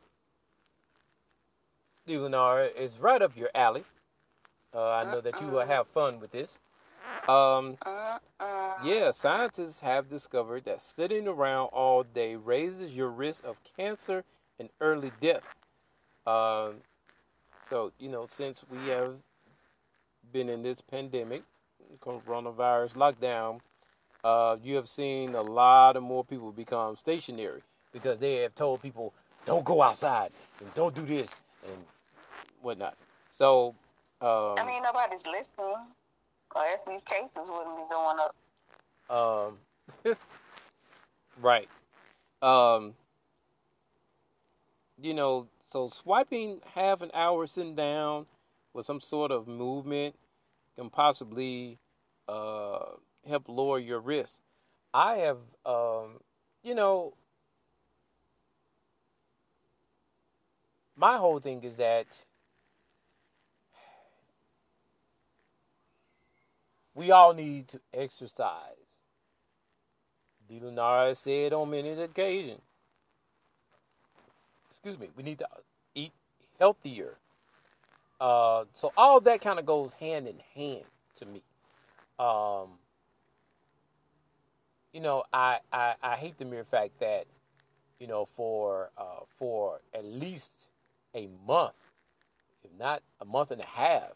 Lenara, 2.07 2.75
is 2.75 2.99
right 2.99 3.21
up 3.21 3.35
your 3.35 3.49
alley. 3.55 3.83
Uh, 4.73 4.89
I 4.91 5.03
know 5.11 5.21
that 5.21 5.39
you 5.41 5.47
will 5.47 5.65
have 5.65 5.87
fun 5.87 6.19
with 6.19 6.31
this. 6.31 6.59
Um, 7.27 7.77
yeah, 8.83 9.11
scientists 9.11 9.79
have 9.79 10.09
discovered 10.09 10.65
that 10.65 10.81
sitting 10.81 11.27
around 11.27 11.67
all 11.67 12.03
day 12.03 12.35
raises 12.35 12.93
your 12.93 13.09
risk 13.09 13.43
of 13.45 13.57
cancer 13.77 14.23
and 14.59 14.69
early 14.81 15.11
death. 15.21 15.43
Um, 16.25 16.81
so, 17.69 17.91
you 17.99 18.09
know, 18.09 18.25
since 18.27 18.63
we 18.69 18.89
have 18.89 19.15
been 20.33 20.49
in 20.49 20.63
this 20.63 20.81
pandemic, 20.81 21.43
coronavirus 22.01 22.95
lockdown, 22.95 23.59
uh, 24.23 24.57
you 24.63 24.75
have 24.75 24.89
seen 24.89 25.35
a 25.35 25.41
lot 25.41 25.95
of 25.95 26.03
more 26.03 26.25
people 26.25 26.51
become 26.51 26.95
stationary 26.95 27.61
because 27.91 28.19
they 28.19 28.37
have 28.37 28.55
told 28.55 28.81
people, 28.81 29.13
don't 29.45 29.63
go 29.63 29.81
outside 29.81 30.31
and 30.59 30.73
don't 30.73 30.95
do 30.95 31.03
this 31.03 31.29
and 31.65 31.75
whatnot. 32.61 32.95
So, 33.29 33.75
um, 34.21 34.55
I 34.57 34.65
mean, 34.65 34.81
nobody's 34.81 35.25
listening. 35.25 35.75
Or 36.55 36.65
else 36.65 36.81
these 36.87 37.01
cases 37.03 37.49
wouldn't 37.49 37.75
be 37.75 37.83
going 37.89 38.17
up. 38.19 39.55
Um, 40.05 40.15
right. 41.41 41.67
Um, 42.41 42.93
you 45.01 45.13
know, 45.13 45.47
so 45.69 45.89
swiping 45.89 46.61
half 46.73 47.01
an 47.01 47.11
hour 47.13 47.47
sitting 47.47 47.75
down 47.75 48.27
with 48.73 48.85
some 48.85 49.01
sort 49.01 49.31
of 49.31 49.47
movement 49.47 50.15
can 50.75 50.89
possibly 50.89 51.79
uh, 52.27 52.79
help 53.27 53.47
lower 53.47 53.79
your 53.79 53.99
risk. 53.99 54.39
I 54.93 55.15
have, 55.15 55.37
um, 55.65 56.19
you 56.63 56.75
know, 56.75 57.13
my 60.95 61.17
whole 61.17 61.39
thing 61.39 61.63
is 61.63 61.77
that 61.77 62.07
we 66.93 67.11
all 67.11 67.33
need 67.33 67.67
to 67.69 67.79
exercise. 67.93 68.99
D. 70.47 70.59
Lunar 70.61 71.07
has 71.07 71.19
said 71.19 71.53
on 71.53 71.69
many 71.71 71.89
occasions. 71.89 72.61
Excuse 74.69 74.99
me. 74.99 75.09
We 75.15 75.23
need 75.23 75.39
to 75.39 75.47
eat 75.95 76.11
healthier. 76.59 77.17
Uh, 78.23 78.63
so 78.71 78.93
all 78.95 79.19
that 79.19 79.41
kind 79.41 79.59
of 79.59 79.65
goes 79.65 79.91
hand 79.91 80.29
in 80.29 80.37
hand 80.55 80.85
to 81.17 81.25
me. 81.25 81.43
Um, 82.17 82.69
you 84.93 85.01
know, 85.01 85.25
I, 85.33 85.59
I, 85.73 85.95
I 86.01 86.15
hate 86.15 86.37
the 86.37 86.45
mere 86.45 86.63
fact 86.63 87.01
that, 87.01 87.25
you 87.99 88.07
know, 88.07 88.23
for 88.23 88.91
uh, 88.97 89.25
for 89.37 89.81
at 89.93 90.05
least 90.05 90.51
a 91.13 91.27
month, 91.45 91.73
if 92.63 92.71
not 92.79 93.03
a 93.19 93.25
month 93.25 93.51
and 93.51 93.59
a 93.59 93.65
half, 93.65 94.13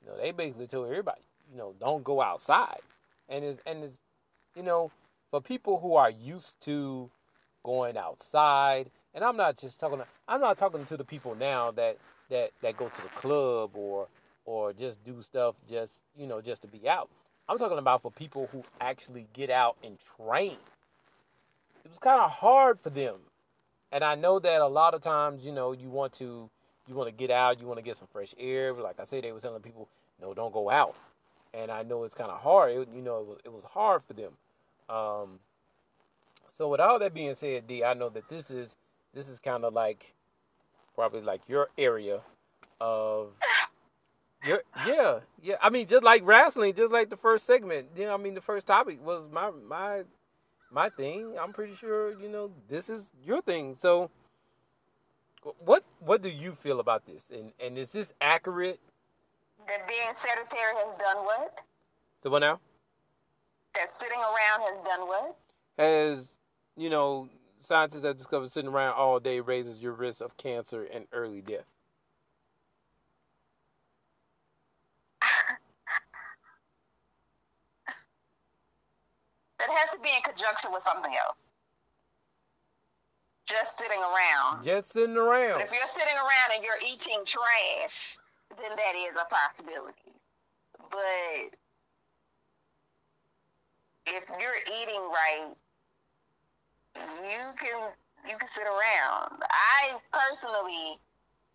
you 0.00 0.08
know, 0.08 0.16
they 0.16 0.30
basically 0.30 0.68
told 0.68 0.86
everybody, 0.86 1.22
you 1.50 1.58
know, 1.58 1.74
don't 1.80 2.04
go 2.04 2.22
outside. 2.22 2.82
And 3.28 3.44
it's 3.44 3.60
and 3.66 3.82
it's 3.82 4.00
you 4.54 4.62
know, 4.62 4.92
for 5.32 5.40
people 5.40 5.80
who 5.80 5.96
are 5.96 6.10
used 6.10 6.60
to 6.66 7.10
going 7.64 7.96
outside, 7.96 8.92
and 9.12 9.24
I'm 9.24 9.36
not 9.36 9.56
just 9.56 9.80
talking 9.80 10.00
I'm 10.28 10.40
not 10.40 10.56
talking 10.56 10.84
to 10.84 10.96
the 10.96 11.04
people 11.04 11.34
now 11.34 11.72
that 11.72 11.98
that 12.30 12.50
that 12.62 12.76
go 12.76 12.88
to 12.88 13.02
the 13.02 13.08
club 13.08 13.70
or 13.74 14.08
or 14.44 14.72
just 14.72 15.04
do 15.04 15.22
stuff 15.22 15.54
just, 15.68 16.00
you 16.16 16.26
know, 16.26 16.40
just 16.40 16.62
to 16.62 16.68
be 16.68 16.88
out. 16.88 17.08
I'm 17.48 17.58
talking 17.58 17.78
about 17.78 18.02
for 18.02 18.10
people 18.10 18.48
who 18.52 18.64
actually 18.80 19.26
get 19.32 19.50
out 19.50 19.76
and 19.84 19.98
train. 20.16 20.56
It 21.84 21.88
was 21.88 21.98
kind 21.98 22.20
of 22.20 22.30
hard 22.30 22.80
for 22.80 22.90
them. 22.90 23.16
And 23.92 24.04
I 24.04 24.14
know 24.14 24.38
that 24.38 24.60
a 24.60 24.66
lot 24.66 24.94
of 24.94 25.02
times, 25.02 25.44
you 25.44 25.52
know, 25.52 25.72
you 25.72 25.90
want 25.90 26.12
to 26.14 26.48
you 26.88 26.94
want 26.94 27.08
to 27.08 27.14
get 27.14 27.30
out, 27.30 27.60
you 27.60 27.66
want 27.66 27.78
to 27.78 27.84
get 27.84 27.96
some 27.96 28.08
fresh 28.12 28.34
air. 28.38 28.72
But 28.74 28.84
like 28.84 28.98
I 29.00 29.04
said, 29.04 29.24
they 29.24 29.32
were 29.32 29.40
telling 29.40 29.62
people, 29.62 29.88
no, 30.20 30.34
don't 30.34 30.52
go 30.52 30.70
out 30.70 30.96
and 31.52 31.70
I 31.70 31.82
know 31.82 32.04
it's 32.04 32.14
kind 32.14 32.30
of 32.30 32.40
hard. 32.40 32.72
It, 32.72 32.88
you 32.94 33.02
know, 33.02 33.18
it 33.18 33.26
was 33.26 33.38
it 33.44 33.52
was 33.52 33.64
hard 33.64 34.02
for 34.04 34.12
them. 34.12 34.32
Um, 34.88 35.40
so 36.52 36.68
with 36.68 36.80
all 36.80 36.98
that 36.98 37.14
being 37.14 37.34
said, 37.34 37.66
D, 37.66 37.84
I 37.84 37.94
know 37.94 38.08
that 38.10 38.28
this 38.28 38.50
is 38.50 38.76
this 39.14 39.28
is 39.28 39.40
kind 39.40 39.64
of 39.64 39.72
like 39.72 40.14
probably 41.00 41.22
like 41.22 41.48
your 41.48 41.68
area 41.78 42.22
of 42.80 43.32
your 44.44 44.62
yeah 44.86 45.20
yeah. 45.42 45.56
I 45.62 45.70
mean, 45.70 45.86
just 45.86 46.04
like 46.04 46.22
wrestling, 46.26 46.74
just 46.74 46.92
like 46.92 47.08
the 47.10 47.16
first 47.16 47.46
segment. 47.46 47.88
You 47.96 48.06
know, 48.06 48.14
I 48.14 48.18
mean, 48.18 48.34
the 48.34 48.42
first 48.42 48.66
topic 48.66 49.04
was 49.04 49.28
my 49.32 49.50
my 49.66 50.02
my 50.70 50.90
thing. 50.90 51.36
I'm 51.40 51.52
pretty 51.52 51.74
sure 51.74 52.20
you 52.20 52.28
know 52.28 52.50
this 52.68 52.90
is 52.90 53.10
your 53.24 53.42
thing. 53.42 53.76
So. 53.80 54.10
What 55.64 55.84
what 56.00 56.22
do 56.22 56.28
you 56.28 56.52
feel 56.52 56.80
about 56.80 57.06
this? 57.06 57.30
And 57.32 57.52
and 57.58 57.78
is 57.78 57.90
this 57.90 58.12
accurate 58.20 58.78
That 59.66 59.88
being 59.88 60.12
sedentary 60.16 60.74
has 60.76 60.98
done 60.98 61.24
what? 61.24 61.60
So 62.22 62.30
what 62.30 62.40
now? 62.40 62.60
That 63.74 63.88
sitting 63.98 64.18
around 64.18 64.60
has 64.68 64.84
done 64.84 65.08
what? 65.08 65.36
Has 65.78 66.38
you 66.76 66.90
know 66.90 67.30
scientists 67.60 68.04
have 68.04 68.16
discovered 68.16 68.50
sitting 68.50 68.70
around 68.70 68.94
all 68.94 69.20
day 69.20 69.40
raises 69.40 69.82
your 69.82 69.92
risk 69.92 70.20
of 70.20 70.36
cancer 70.36 70.84
and 70.84 71.06
early 71.12 71.40
death. 71.42 71.66
That 79.58 79.68
has 79.70 79.90
to 79.92 79.98
be 80.00 80.08
in 80.08 80.22
conjunction 80.24 80.72
with 80.72 80.82
something 80.82 81.12
else. 81.12 81.38
Just 83.46 83.76
sitting 83.76 84.00
around. 84.00 84.64
Just 84.64 84.92
sitting 84.92 85.14
But 85.14 85.20
around. 85.20 85.60
if 85.60 85.72
you're 85.72 85.90
sitting 85.90 86.16
around 86.16 86.54
and 86.54 86.64
you're 86.64 86.80
eating 86.80 87.24
trash, 87.26 88.16
then 88.56 88.70
that 88.76 88.94
is 88.96 89.14
a 89.20 89.26
possibility. 89.28 90.14
But 90.90 91.52
if 94.06 94.24
you're 94.38 94.62
eating 94.80 95.02
right, 95.12 95.52
you 97.22 97.44
can 97.56 97.92
you 98.28 98.36
can 98.36 98.48
sit 98.52 98.68
around. 98.68 99.40
I 99.48 99.96
personally 100.12 101.00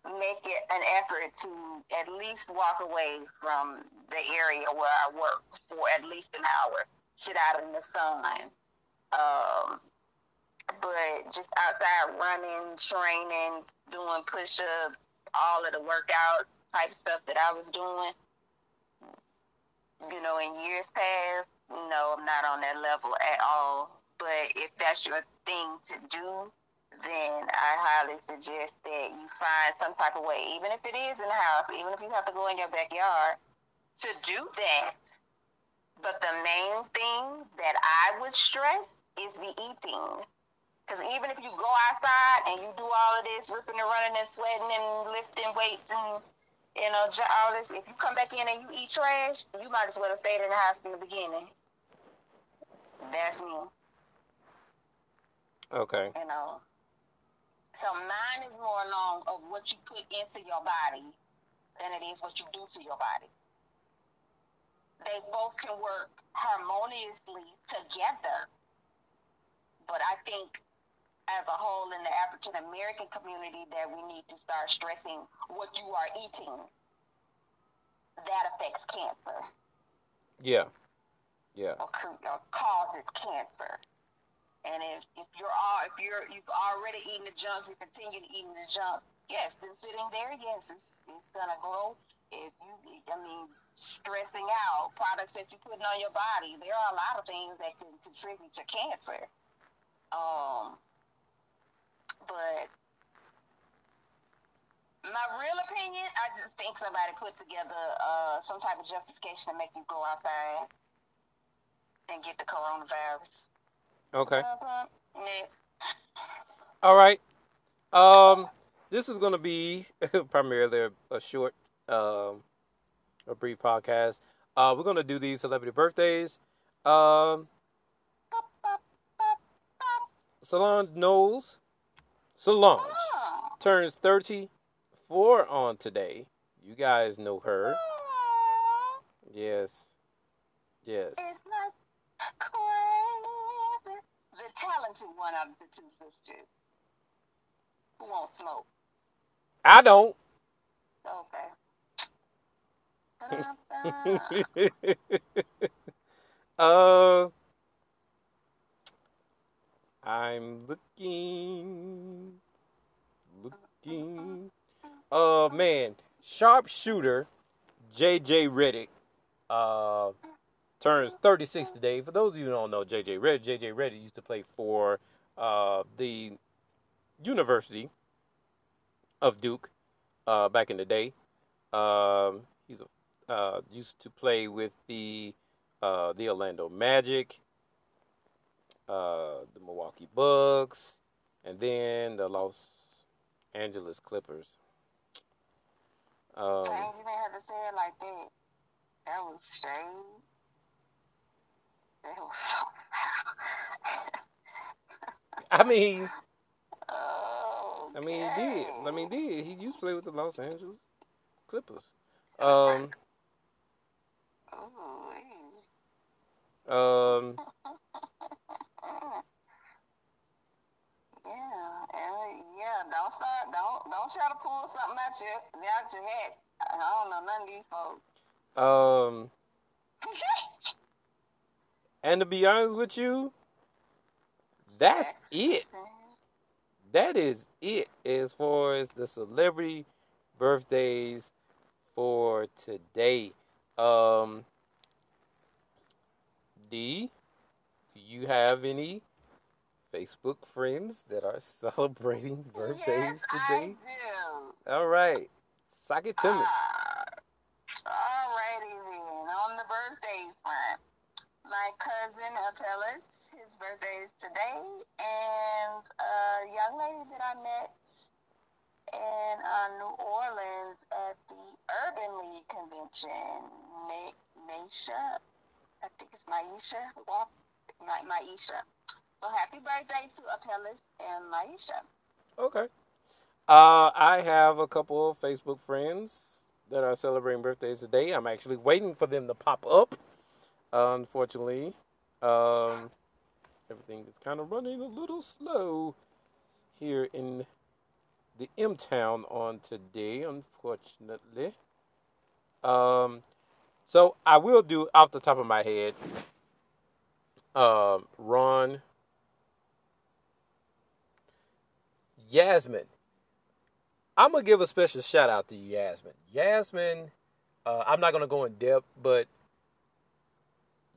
make 0.04 0.42
it 0.46 0.62
an 0.70 0.82
effort 0.98 1.34
to 1.42 1.50
at 1.94 2.06
least 2.10 2.46
walk 2.48 2.78
away 2.82 3.22
from 3.40 3.82
the 4.10 4.22
area 4.34 4.66
where 4.70 4.90
I 4.90 5.10
work 5.14 5.42
for 5.68 5.86
at 5.98 6.06
least 6.06 6.30
an 6.34 6.42
hour. 6.46 6.86
Sit 7.18 7.34
out 7.34 7.62
in 7.62 7.72
the 7.72 7.82
sun. 7.94 8.50
Um, 9.14 9.80
but 10.82 11.32
just 11.32 11.48
outside 11.54 12.18
running, 12.18 12.76
training, 12.78 13.62
doing 13.90 14.22
push 14.26 14.58
ups, 14.58 14.98
all 15.34 15.64
of 15.64 15.72
the 15.72 15.80
workout 15.80 16.46
type 16.74 16.94
stuff 16.94 17.20
that 17.26 17.36
I 17.38 17.54
was 17.54 17.66
doing, 17.70 18.12
you 20.10 20.22
know, 20.22 20.38
in 20.38 20.54
years 20.60 20.86
past, 20.94 21.48
no, 21.70 22.16
I'm 22.18 22.24
not 22.24 22.44
on 22.44 22.60
that 22.60 22.76
level 22.82 23.14
at 23.20 23.38
all. 23.42 23.95
But 24.18 24.56
if 24.56 24.70
that's 24.78 25.04
your 25.04 25.20
thing 25.44 25.76
to 25.88 25.96
do, 26.08 26.52
then 27.04 27.44
I 27.52 27.72
highly 27.76 28.16
suggest 28.24 28.72
that 28.84 29.08
you 29.12 29.26
find 29.36 29.70
some 29.76 29.92
type 29.94 30.16
of 30.16 30.24
way, 30.24 30.56
even 30.56 30.72
if 30.72 30.80
it 30.84 30.96
is 30.96 31.20
in 31.20 31.28
the 31.28 31.36
house, 31.36 31.68
even 31.68 31.92
if 31.92 32.00
you 32.00 32.08
have 32.10 32.24
to 32.24 32.32
go 32.32 32.48
in 32.48 32.56
your 32.56 32.72
backyard, 32.72 33.36
to 34.00 34.08
do 34.24 34.48
that. 34.56 34.96
But 36.00 36.20
the 36.20 36.32
main 36.44 36.84
thing 36.92 37.44
that 37.60 37.76
I 37.80 38.20
would 38.20 38.34
stress 38.34 38.88
is 39.16 39.32
the 39.40 39.52
eating. 39.56 40.24
Because 40.86 41.02
even 41.10 41.30
if 41.34 41.38
you 41.42 41.50
go 41.50 41.72
outside 41.90 42.40
and 42.52 42.60
you 42.62 42.70
do 42.76 42.86
all 42.86 43.12
of 43.18 43.24
this 43.24 43.50
ripping 43.50 43.74
and 43.74 43.88
running 43.90 44.14
and 44.16 44.28
sweating 44.30 44.70
and 44.70 45.10
lifting 45.10 45.50
weights 45.56 45.90
and 45.90 46.22
you 46.76 46.88
know 46.92 47.08
all 47.08 47.50
this, 47.56 47.72
if 47.74 47.82
you 47.88 47.94
come 47.98 48.14
back 48.14 48.32
in 48.32 48.46
and 48.46 48.62
you 48.62 48.68
eat 48.70 48.90
trash, 48.90 49.44
you 49.60 49.68
might 49.68 49.88
as 49.88 49.96
well 49.96 50.08
have 50.08 50.20
stayed 50.20 50.38
in 50.38 50.48
the 50.48 50.54
house 50.54 50.76
from 50.78 50.92
the 50.92 51.02
beginning. 51.02 51.48
That's 53.10 53.40
me, 53.40 53.66
Okay. 55.74 56.10
you 56.14 56.26
know. 56.26 56.60
So 57.82 57.92
mine 57.92 58.46
is 58.46 58.54
more 58.56 58.86
along 58.88 59.22
of 59.26 59.44
what 59.50 59.68
you 59.68 59.76
put 59.84 60.06
into 60.08 60.40
your 60.46 60.62
body 60.64 61.04
than 61.76 61.92
it 61.92 62.04
is 62.06 62.22
what 62.22 62.38
you 62.40 62.46
do 62.52 62.64
to 62.72 62.80
your 62.80 62.96
body. 62.96 63.28
They 65.04 65.20
both 65.28 65.58
can 65.60 65.76
work 65.76 66.08
harmoniously 66.32 67.44
together. 67.68 68.48
But 69.86 70.00
I 70.00 70.16
think 70.24 70.56
as 71.28 71.44
a 71.46 71.56
whole 71.58 71.90
in 71.92 72.00
the 72.06 72.14
African 72.26 72.54
American 72.56 73.06
community 73.10 73.66
that 73.74 73.90
we 73.90 74.00
need 74.08 74.24
to 74.30 74.36
start 74.38 74.70
stressing 74.70 75.26
what 75.50 75.70
you 75.76 75.86
are 75.90 76.10
eating. 76.16 76.56
That 78.16 78.44
affects 78.56 78.84
cancer 78.88 79.44
Yeah. 80.42 80.64
Yeah. 81.54 81.76
or, 81.76 81.90
or 82.24 82.40
causes 82.50 83.04
cancer. 83.12 83.76
And 84.66 84.82
if, 84.98 85.06
if 85.14 85.30
you're 85.38 85.54
all 85.54 85.86
if 85.86 85.94
you're 86.02 86.26
you've 86.26 86.50
already 86.50 86.98
eaten 87.06 87.30
the 87.30 87.36
junk, 87.38 87.70
you 87.70 87.78
continue 87.78 88.18
to 88.18 88.30
eat 88.34 88.46
the 88.50 88.66
junk, 88.66 88.98
yes, 89.30 89.54
then 89.62 89.70
sitting 89.78 90.10
there, 90.10 90.34
yes, 90.34 90.66
it's 90.74 90.98
it's 91.06 91.30
gonna 91.30 91.54
grow. 91.62 91.94
If 92.34 92.50
you 92.58 92.98
I 93.06 93.16
mean 93.22 93.46
stressing 93.78 94.48
out, 94.66 94.90
products 94.98 95.38
that 95.38 95.46
you're 95.54 95.62
putting 95.62 95.86
on 95.86 96.02
your 96.02 96.10
body, 96.10 96.58
there 96.58 96.74
are 96.74 96.90
a 96.90 96.98
lot 96.98 97.14
of 97.14 97.24
things 97.30 97.54
that 97.62 97.78
can 97.78 97.94
contribute 98.02 98.50
to 98.58 98.64
cancer. 98.66 99.30
Um 100.10 100.74
but 102.26 102.66
my 105.06 105.26
real 105.38 105.58
opinion, 105.62 106.10
I 106.18 106.34
just 106.34 106.50
think 106.58 106.74
somebody 106.74 107.14
put 107.14 107.38
together 107.38 107.78
uh, 108.02 108.42
some 108.42 108.58
type 108.58 108.82
of 108.82 108.86
justification 108.86 109.54
to 109.54 109.54
make 109.54 109.70
you 109.78 109.86
go 109.86 110.02
outside 110.02 110.66
and 112.10 112.18
get 112.26 112.34
the 112.38 112.46
coronavirus. 112.46 113.30
Okay. 114.14 114.38
Uh-huh. 114.38 114.86
All 116.82 116.96
right. 116.96 117.20
Um, 117.92 118.48
this 118.90 119.08
is 119.08 119.18
going 119.18 119.32
to 119.32 119.38
be 119.38 119.86
primarily 120.30 120.80
a, 120.80 121.14
a 121.14 121.20
short, 121.20 121.54
um, 121.88 122.42
a 123.26 123.34
brief 123.38 123.58
podcast. 123.58 124.20
Uh, 124.56 124.74
we're 124.76 124.84
going 124.84 124.96
to 124.96 125.04
do 125.04 125.18
these 125.18 125.40
celebrity 125.40 125.72
birthdays. 125.72 126.38
Um, 126.84 127.48
Solange 130.42 130.90
Knowles, 130.94 131.58
Solange 132.36 132.80
turns 133.58 133.94
34 133.96 135.48
on 135.48 135.76
today. 135.76 136.26
You 136.64 136.76
guys 136.76 137.18
know 137.18 137.40
her. 137.40 137.74
Yes. 139.34 139.90
Yes. 140.84 141.14
it's 141.18 141.40
not 141.50 141.72
crazy. 142.38 143.98
The 144.32 144.48
talented 144.96 145.18
one 145.18 145.34
out 145.34 145.48
of 145.48 145.54
the 145.58 145.66
two 145.74 145.88
sisters. 145.98 146.46
Who 147.98 148.06
won't 148.10 148.34
smoke? 148.34 148.66
I 149.64 149.82
don't. 149.82 150.16
Okay. 151.06 151.38
uh, 156.58 157.28
I'm 160.04 160.66
looking, 160.66 162.32
looking. 163.42 164.50
Uh, 165.10 165.48
man, 165.52 165.94
sharpshooter 166.22 167.26
J.J. 167.94 168.48
Redick 168.48 168.88
uh 169.48 170.10
turns 170.80 171.12
36 171.22 171.70
today. 171.70 172.00
For 172.00 172.10
those 172.10 172.32
of 172.34 172.38
you 172.38 172.46
who 172.46 172.50
don't 172.50 172.70
know 172.70 172.84
J.J. 172.84 173.16
Redick, 173.18 173.42
J.J. 173.42 173.72
Redick 173.72 174.02
used 174.02 174.14
to 174.16 174.22
play 174.22 174.44
for 174.56 174.98
uh 175.38 175.82
the 175.98 176.32
University 177.22 177.90
of 179.20 179.40
Duke 179.40 179.70
uh 180.26 180.48
back 180.48 180.70
in 180.70 180.76
the 180.76 180.84
day. 180.84 181.12
Um, 181.72 182.42
he's 182.68 182.80
a 182.80 182.86
uh, 183.28 183.60
used 183.70 184.00
to 184.00 184.10
play 184.10 184.48
with 184.48 184.72
the 184.86 185.34
uh, 185.82 186.12
the 186.12 186.28
Orlando 186.28 186.68
Magic, 186.68 187.38
uh, 188.88 189.40
the 189.54 189.60
Milwaukee 189.64 190.08
Bucks, 190.14 190.94
and 191.44 191.58
then 191.60 192.16
the 192.16 192.28
Los 192.28 192.68
Angeles 193.54 194.00
Clippers. 194.00 194.58
Um, 196.36 196.46
you 196.46 196.64
didn't 196.64 196.74
have 196.74 197.32
to 197.32 197.46
say 197.46 197.54
it 197.54 197.74
like 197.74 197.98
that. 198.00 198.28
That 199.06 199.22
was 199.24 199.40
strange. 199.50 200.25
Was 202.06 202.36
so 202.50 202.56
I 205.50 205.64
mean, 205.64 206.10
Oh, 206.90 207.90
I 207.96 208.00
mean, 208.00 208.30
he 208.36 208.42
did. 208.42 208.66
I 208.86 208.90
mean, 208.92 209.10
he 209.10 209.16
did. 209.28 209.46
He 209.46 209.52
used 209.54 209.76
to 209.78 209.80
play 209.80 209.94
with 209.94 210.04
the 210.04 210.12
Los 210.12 210.38
Angeles 210.38 210.78
Clippers. 211.48 211.84
Um, 212.38 212.90
um, 216.68 217.40
yeah, 221.26 221.84
yeah. 222.58 222.80
Don't 222.90 223.12
start. 223.12 223.52
Don't 223.52 223.82
don't 223.90 224.12
try 224.12 224.28
to 224.28 224.38
pull 224.42 224.68
something 224.68 224.98
out 224.98 225.14
your 225.20 225.38
out 225.70 225.92
your 225.92 226.02
head. 226.02 226.32
I 226.60 226.78
don't 226.78 227.10
know 227.10 227.20
none 227.26 227.42
of 227.42 227.48
these 227.48 227.66
folks. 227.70 228.02
um, 228.56 229.30
and 232.06 232.20
to 232.20 232.24
be 232.24 232.46
honest 232.46 232.76
with 232.76 232.96
you, 232.96 233.32
that's 234.78 235.12
it. 235.32 235.64
that 236.92 237.16
is 237.16 237.44
it 237.60 237.88
as 238.04 238.32
far 238.32 238.76
as 238.76 238.90
the 238.90 239.08
celebrity 239.08 239.84
birthdays 240.38 241.32
for 241.96 242.46
today. 242.62 243.32
Um, 243.76 244.44
D, 246.70 247.10
do 247.92 248.00
you 248.00 248.28
have 248.28 248.64
any 248.64 249.02
Facebook 249.92 250.36
friends 250.54 251.02
that 251.10 251.24
are 251.24 251.40
celebrating 251.40 252.44
birthdays 252.54 252.86
yes, 252.86 253.20
today? 253.32 253.64
I 253.64 253.66
do. 253.66 254.72
All 254.72 254.86
right, 254.86 255.28
sock 255.72 256.06
it 256.06 256.16
to 256.18 256.32
me. 256.32 256.38
Uh, 256.38 257.84
alrighty 257.84 258.78
then. 258.90 259.26
On 259.26 259.56
the 259.56 259.64
birthday 259.64 260.30
front, 260.42 260.80
my 261.50 261.70
cousin 261.78 262.32
Apellis, 262.50 263.06
his 263.32 263.54
birthday 263.58 264.06
is 264.06 264.12
today, 264.18 264.60
and 264.98 265.82
a 266.00 266.14
young 266.50 266.74
lady 266.78 267.04
that 267.14 267.22
I 267.22 267.34
met 267.42 267.70
in 268.92 269.34
uh, 269.42 269.68
New 269.78 269.94
Orleans 269.98 270.78
at 270.90 271.16
the 271.28 271.44
Urban 271.86 272.12
League 272.22 272.48
convention, 272.48 273.50
Ma- 273.88 274.18
Maisha, 274.48 275.18
I 275.82 275.88
think 275.98 276.10
it's 276.12 276.24
Maisha, 276.26 276.82
Walk, 277.08 277.30
Ma- 277.80 278.06
Maisha. 278.06 278.62
So 279.22 279.28
happy 279.30 279.58
birthday 279.58 280.10
to 280.16 280.22
Apellis 280.34 280.80
and 281.00 281.26
Maisha. 281.32 281.80
Okay. 282.38 282.66
Uh, 283.48 283.90
I 283.94 284.22
have 284.24 284.58
a 284.58 284.66
couple 284.66 285.10
of 285.10 285.20
Facebook 285.20 285.60
friends 285.60 286.42
that 286.70 286.84
are 286.84 286.96
celebrating 286.96 287.42
birthdays 287.42 287.80
today. 287.80 288.12
I'm 288.12 288.26
actually 288.26 288.56
waiting 288.56 288.94
for 288.94 289.06
them 289.06 289.26
to 289.28 289.34
pop 289.34 289.66
up. 289.66 289.96
Unfortunately, 290.76 291.72
um, 292.22 292.90
everything 293.70 294.04
is 294.06 294.14
kind 294.22 294.40
of 294.40 294.52
running 294.52 294.80
a 294.80 294.86
little 294.86 295.22
slow 295.22 295.94
here 296.78 297.08
in 297.12 297.46
the 298.38 298.48
M 298.58 298.76
Town 298.76 299.24
on 299.30 299.60
today, 299.60 300.22
unfortunately. 300.22 301.54
Um, 302.62 303.22
so 303.86 304.16
I 304.26 304.36
will 304.36 304.62
do 304.62 304.88
off 304.94 305.10
the 305.10 305.20
top 305.20 305.38
of 305.38 305.46
my 305.46 305.62
head. 305.62 305.94
Um, 307.54 308.06
Ron, 308.18 308.82
Yasmin. 312.28 312.84
I'm 314.18 314.32
gonna 314.32 314.44
give 314.44 314.60
a 314.60 314.66
special 314.66 315.00
shout 315.00 315.30
out 315.30 315.48
to 315.48 315.54
Yasmin. 315.54 316.12
Yasmin, 316.32 317.10
uh, 317.64 317.84
I'm 317.86 318.00
not 318.00 318.12
gonna 318.12 318.26
go 318.26 318.44
in 318.44 318.54
depth, 318.54 318.86
but 319.02 319.26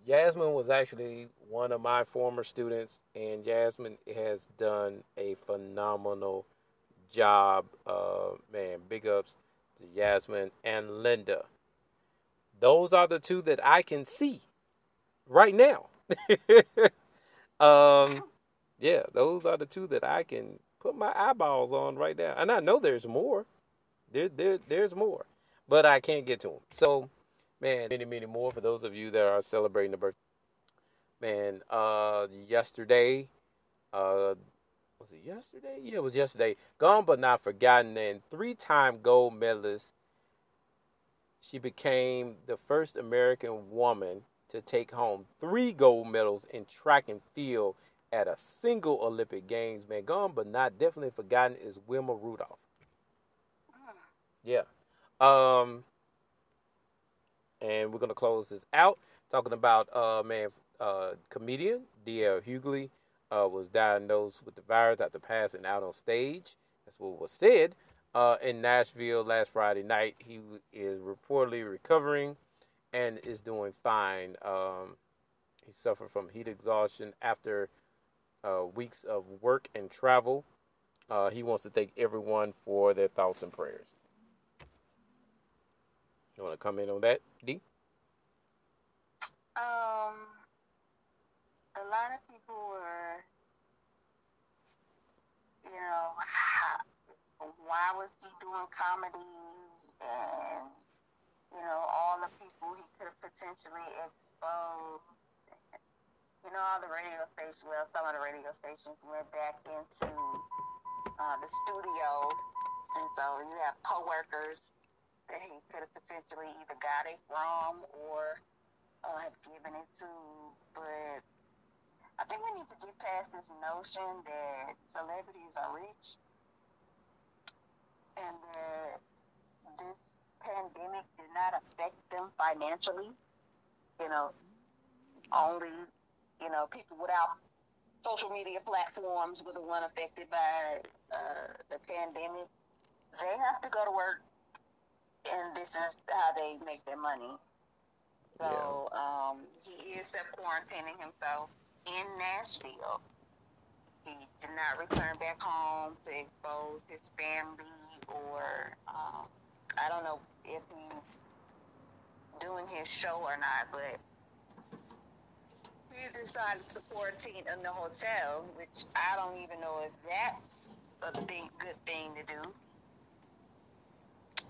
Yasmin 0.10 0.54
was 0.54 0.72
actually 0.72 1.28
one 1.52 1.72
of 1.72 1.82
my 1.82 2.04
former 2.04 2.43
students, 2.43 3.00
and 3.13 3.45
Yasmin 3.45 3.95
has 4.15 4.39
done 4.58 5.04
a 5.15 5.36
phenomenal 5.45 6.48
job. 7.12 7.65
Uh, 7.86 8.32
man, 8.52 8.80
big 8.89 9.06
ups 9.06 9.36
to 9.78 9.84
Yasmin 9.95 10.50
and 10.63 11.04
Linda. 11.04 11.43
Those 12.60 12.91
are 12.91 13.06
the 13.06 13.19
two 13.19 13.43
that 13.43 13.63
I 13.63 13.84
can 13.84 14.04
see 14.04 14.41
right 15.28 15.54
now. 15.54 15.86
um, 17.60 18.24
yeah, 18.80 19.04
those 19.13 19.45
are 19.45 19.58
the 19.58 19.67
two 19.67 19.86
that 19.86 20.04
I 20.04 20.24
can 20.24 20.58
put 20.80 20.98
my 20.98 21.13
eyeballs 21.15 21.72
on 21.72 21.98
right 21.98 22.17
now, 22.17 22.34
and 22.36 22.52
I 22.52 22.62
know 22.62 22.80
there's 22.80 23.06
more. 23.06 23.45
There, 24.12 24.28
there, 24.28 24.58
there's 24.67 24.95
more, 24.95 25.28
but 25.67 25.86
I 25.86 26.00
can't 26.00 26.26
get 26.26 26.39
to 26.39 26.48
them. 26.48 26.60
So, 26.74 27.10
man, 27.62 27.89
many, 27.89 28.06
many 28.06 28.26
more 28.26 28.52
for 28.52 28.62
those 28.62 28.84
of 28.84 28.95
you 28.95 29.12
that 29.12 29.26
are 29.26 29.41
celebrating 29.41 29.91
the 29.91 29.98
birthday. 29.98 30.17
Man, 31.22 31.62
uh, 31.69 32.28
yesterday, 32.48 33.28
uh, 33.91 34.36
was 35.00 35.12
it 35.12 35.22
yesterday? 35.26 35.80
Yeah, 35.82 35.95
it 35.95 36.04
was 36.04 36.15
yesterday. 36.15 36.56
Gone 36.78 37.06
but 37.06 37.19
not 37.19 37.41
forgotten, 37.43 37.98
and 37.98 38.22
three-time 38.30 39.00
gold 39.02 39.34
medalist. 39.34 39.88
She 41.41 41.58
became 41.58 42.36
the 42.48 42.58
first 42.58 42.98
American 42.98 43.69
woman 43.72 44.22
to 44.50 44.62
take 44.62 44.91
home 44.91 45.26
three 45.39 45.72
gold 45.72 46.08
medals 46.08 46.45
in 46.52 46.65
track 46.65 47.08
and 47.08 47.22
field 47.34 47.76
at 48.12 48.28
a 48.28 48.36
single 48.38 49.00
Olympic 49.02 49.48
Games. 49.48 49.88
Man, 49.88 50.04
gone 50.04 50.32
but 50.34 50.48
not 50.48 50.78
definitely 50.78 51.12
forgotten 51.12 51.58
is 51.58 51.80
Wilma 51.88 52.13
Rudolph. 52.13 52.60
Yeah. 54.43 54.63
Um, 55.22 55.84
and 57.62 57.91
we're 57.91 58.00
gonna 58.00 58.13
close 58.13 58.50
this 58.50 58.65
out 58.74 59.00
talking 59.32 59.54
about 59.54 59.88
uh 59.95 60.24
man 60.26 60.50
uh 60.80 61.12
comedian 61.30 61.82
D.L. 62.06 62.41
Hughley 62.41 62.89
uh 63.32 63.48
was 63.48 63.67
diagnosed 63.67 64.41
with 64.45 64.56
the 64.56 64.62
virus 64.62 65.02
after 65.02 65.19
passing 65.19 65.65
out 65.65 65.84
on 65.84 65.93
stage. 65.93 66.56
That's 66.86 67.00
what 67.00 67.19
was 67.22 67.32
said. 67.32 67.76
Uh, 68.13 68.38
in 68.41 68.62
Nashville 68.62 69.24
last 69.24 69.52
Friday 69.52 69.84
night, 69.84 70.15
he 70.17 70.39
is 70.74 71.00
reportedly 71.00 71.69
recovering 71.69 72.36
and 72.91 73.19
is 73.19 73.39
doing 73.39 73.72
fine. 73.84 74.36
Um, 74.43 74.95
he 75.65 75.72
suffered 75.72 76.10
from 76.10 76.30
heat 76.30 76.48
exhaustion 76.48 77.13
after 77.22 77.69
uh, 78.43 78.65
weeks 78.74 79.04
of 79.04 79.26
work 79.41 79.69
and 79.76 79.91
travel. 79.91 80.43
Uh, 81.10 81.30
he 81.30 81.43
wants 81.43 81.63
to 81.63 81.69
thank 81.69 81.91
everyone 81.98 82.54
for 82.65 82.93
their 82.95 83.08
thoughts 83.08 83.43
and 83.43 83.52
prayers. 83.54 83.86
You 86.39 86.47
want 86.47 86.56
to 86.56 86.63
comment 86.63 86.88
on 86.88 87.04
that, 87.04 87.19
D? 87.43 87.60
Um, 89.60 90.15
a 91.75 91.84
lot 91.84 92.15
of 92.15 92.23
people 92.32 92.56
were, 92.71 93.19
you 95.67 95.75
know, 95.75 96.15
why 97.67 97.91
was 97.91 98.08
he 98.23 98.32
doing 98.39 98.71
comedy 98.71 99.19
and, 99.99 100.71
you 101.52 101.60
know, 101.60 101.84
all 101.91 102.23
the 102.23 102.32
people 102.39 102.71
he 102.71 102.88
could 102.95 103.12
have 103.12 103.19
potentially 103.19 103.91
exposed. 103.99 105.12
You 106.47 106.56
know, 106.56 106.63
all 106.63 106.80
the 106.80 106.88
radio 106.88 107.28
stations, 107.36 107.60
well, 107.67 107.84
some 107.91 108.08
of 108.08 108.15
the 108.15 108.23
radio 108.23 108.56
stations 108.56 108.95
went 109.04 109.28
back 109.36 109.60
into 109.67 110.08
uh, 110.08 111.36
the 111.43 111.52
studio, 111.67 112.32
and 112.95 113.08
so 113.12 113.43
you 113.43 113.60
have 113.60 113.75
co-workers 113.84 114.71
that 115.30 115.42
he 115.46 115.58
could 115.70 115.86
have 115.86 115.94
potentially 115.94 116.50
either 116.62 116.78
got 116.82 117.06
it 117.06 117.20
from 117.30 117.86
or 118.06 118.42
uh, 119.06 119.18
have 119.24 119.38
given 119.46 119.74
it 119.78 119.89
to, 120.02 120.10
but 120.76 121.22
I 122.20 122.28
think 122.28 122.44
we 122.44 122.52
need 122.60 122.68
to 122.68 122.78
get 122.84 122.92
past 123.00 123.32
this 123.32 123.48
notion 123.63 124.26
that 124.28 124.76
celebrities 124.92 125.54
are 125.56 125.72
rich 125.72 126.20
and 128.20 128.36
that 128.54 129.00
this 129.80 130.00
pandemic 130.44 131.08
did 131.15 131.32
not 131.32 131.56
affect 131.56 131.96
them 132.12 132.28
financially. 132.36 133.15
You 134.00 134.10
know, 134.10 134.32
only, 135.32 135.72
you 136.42 136.50
know, 136.50 136.68
people 136.72 136.98
without 137.00 137.39
social 138.04 138.30
media 138.30 138.60
platforms 138.63 139.44
were 139.44 139.54
the 139.54 139.63
one 139.63 139.84
affected 139.84 140.30
by 140.32 140.84
uh, 141.12 141.56
the 141.70 141.80
pandemic. 141.88 142.48
They 143.20 143.36
have 143.48 143.62
to 143.63 143.70
go 143.70 143.84
to 143.84 143.92
work, 143.92 144.24
and 145.26 145.56
this 145.56 145.70
is 145.70 145.96
how 146.08 146.32
they 146.38 146.58
make 146.66 146.84
their 146.86 146.98
money. 146.98 147.36
So 148.40 148.90
yeah. 148.94 149.00
um, 149.00 149.38
he 149.66 150.00
is 150.00 150.08
self 150.12 150.28
quarantining 150.38 151.00
himself 151.00 151.50
in 151.86 152.06
Nashville. 152.18 153.02
He 154.06 154.16
did 154.40 154.52
not 154.56 154.80
return 154.80 155.18
back 155.20 155.42
home 155.42 155.94
to 156.06 156.12
expose 156.20 156.84
his 156.88 157.12
family 157.18 157.68
or 158.08 158.76
um, 158.88 159.28
I 159.78 159.90
don't 159.90 160.04
know 160.04 160.20
if 160.46 160.62
he's 160.70 162.40
doing 162.40 162.66
his 162.68 162.88
show 162.88 163.20
or 163.22 163.38
not, 163.38 163.68
but 163.72 164.00
he 165.94 166.22
decided 166.22 166.68
to 166.70 166.80
quarantine 166.90 167.44
in 167.52 167.60
the 167.62 167.70
hotel, 167.70 168.46
which 168.56 168.86
I 168.96 169.16
don't 169.16 169.38
even 169.38 169.60
know 169.60 169.82
if 169.86 169.92
that's 170.08 170.70
a 171.04 171.22
big 171.22 171.44
good 171.60 171.76
thing 171.86 172.12
to 172.16 172.24
do. 172.34 172.50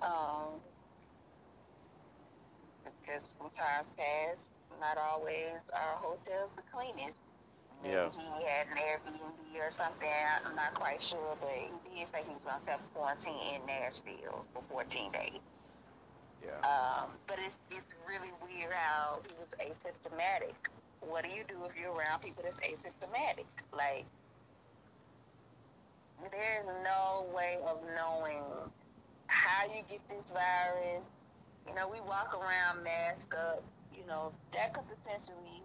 Um, 0.01 0.59
because 2.85 3.33
when 3.39 3.49
times 3.51 3.87
pass, 3.97 4.37
not 4.79 4.97
always 4.97 5.59
our 5.73 5.95
hotels 5.97 6.51
the 6.55 6.63
cleanest. 6.71 7.17
Maybe 7.83 7.95
yeah. 7.95 8.09
he 8.11 8.43
had 8.43 8.67
an 8.67 8.77
Airbnb 8.77 9.55
or 9.55 9.71
something. 9.77 10.09
I'm 10.45 10.55
not 10.55 10.73
quite 10.73 11.01
sure, 11.01 11.35
but 11.39 11.49
he 11.49 11.99
did 11.99 12.11
say 12.11 12.23
he 12.27 12.33
was 12.33 12.43
going 12.43 12.59
to 12.59 12.65
self 12.65 12.81
quarantine 12.93 13.55
in 13.55 13.65
Nashville 13.65 14.45
for 14.53 14.63
14 14.69 15.11
days. 15.11 15.39
Yeah. 16.43 16.59
Um, 16.63 17.11
but 17.27 17.37
it's 17.45 17.57
it's 17.71 17.87
really 18.07 18.31
weird 18.43 18.73
how 18.73 19.19
he 19.27 19.33
was 19.39 19.51
asymptomatic. 19.59 20.55
What 21.01 21.23
do 21.23 21.29
you 21.29 21.43
do 21.47 21.55
if 21.65 21.75
you're 21.79 21.91
around 21.91 22.21
people 22.21 22.43
that's 22.43 22.59
asymptomatic? 22.59 23.47
Like, 23.71 24.05
there's 26.31 26.67
no 26.83 27.25
way 27.33 27.57
of 27.65 27.79
knowing 27.95 28.43
how 29.29 29.65
you 29.65 29.81
get 29.89 30.01
this 30.09 30.31
virus. 30.31 31.03
You 31.67 31.75
know, 31.75 31.87
we 31.87 31.99
walk 32.01 32.35
around 32.35 32.83
masked 32.83 33.33
up. 33.33 33.63
You 33.95 34.05
know, 34.07 34.31
that 34.53 34.73
could 34.73 34.85
potentially 34.87 35.61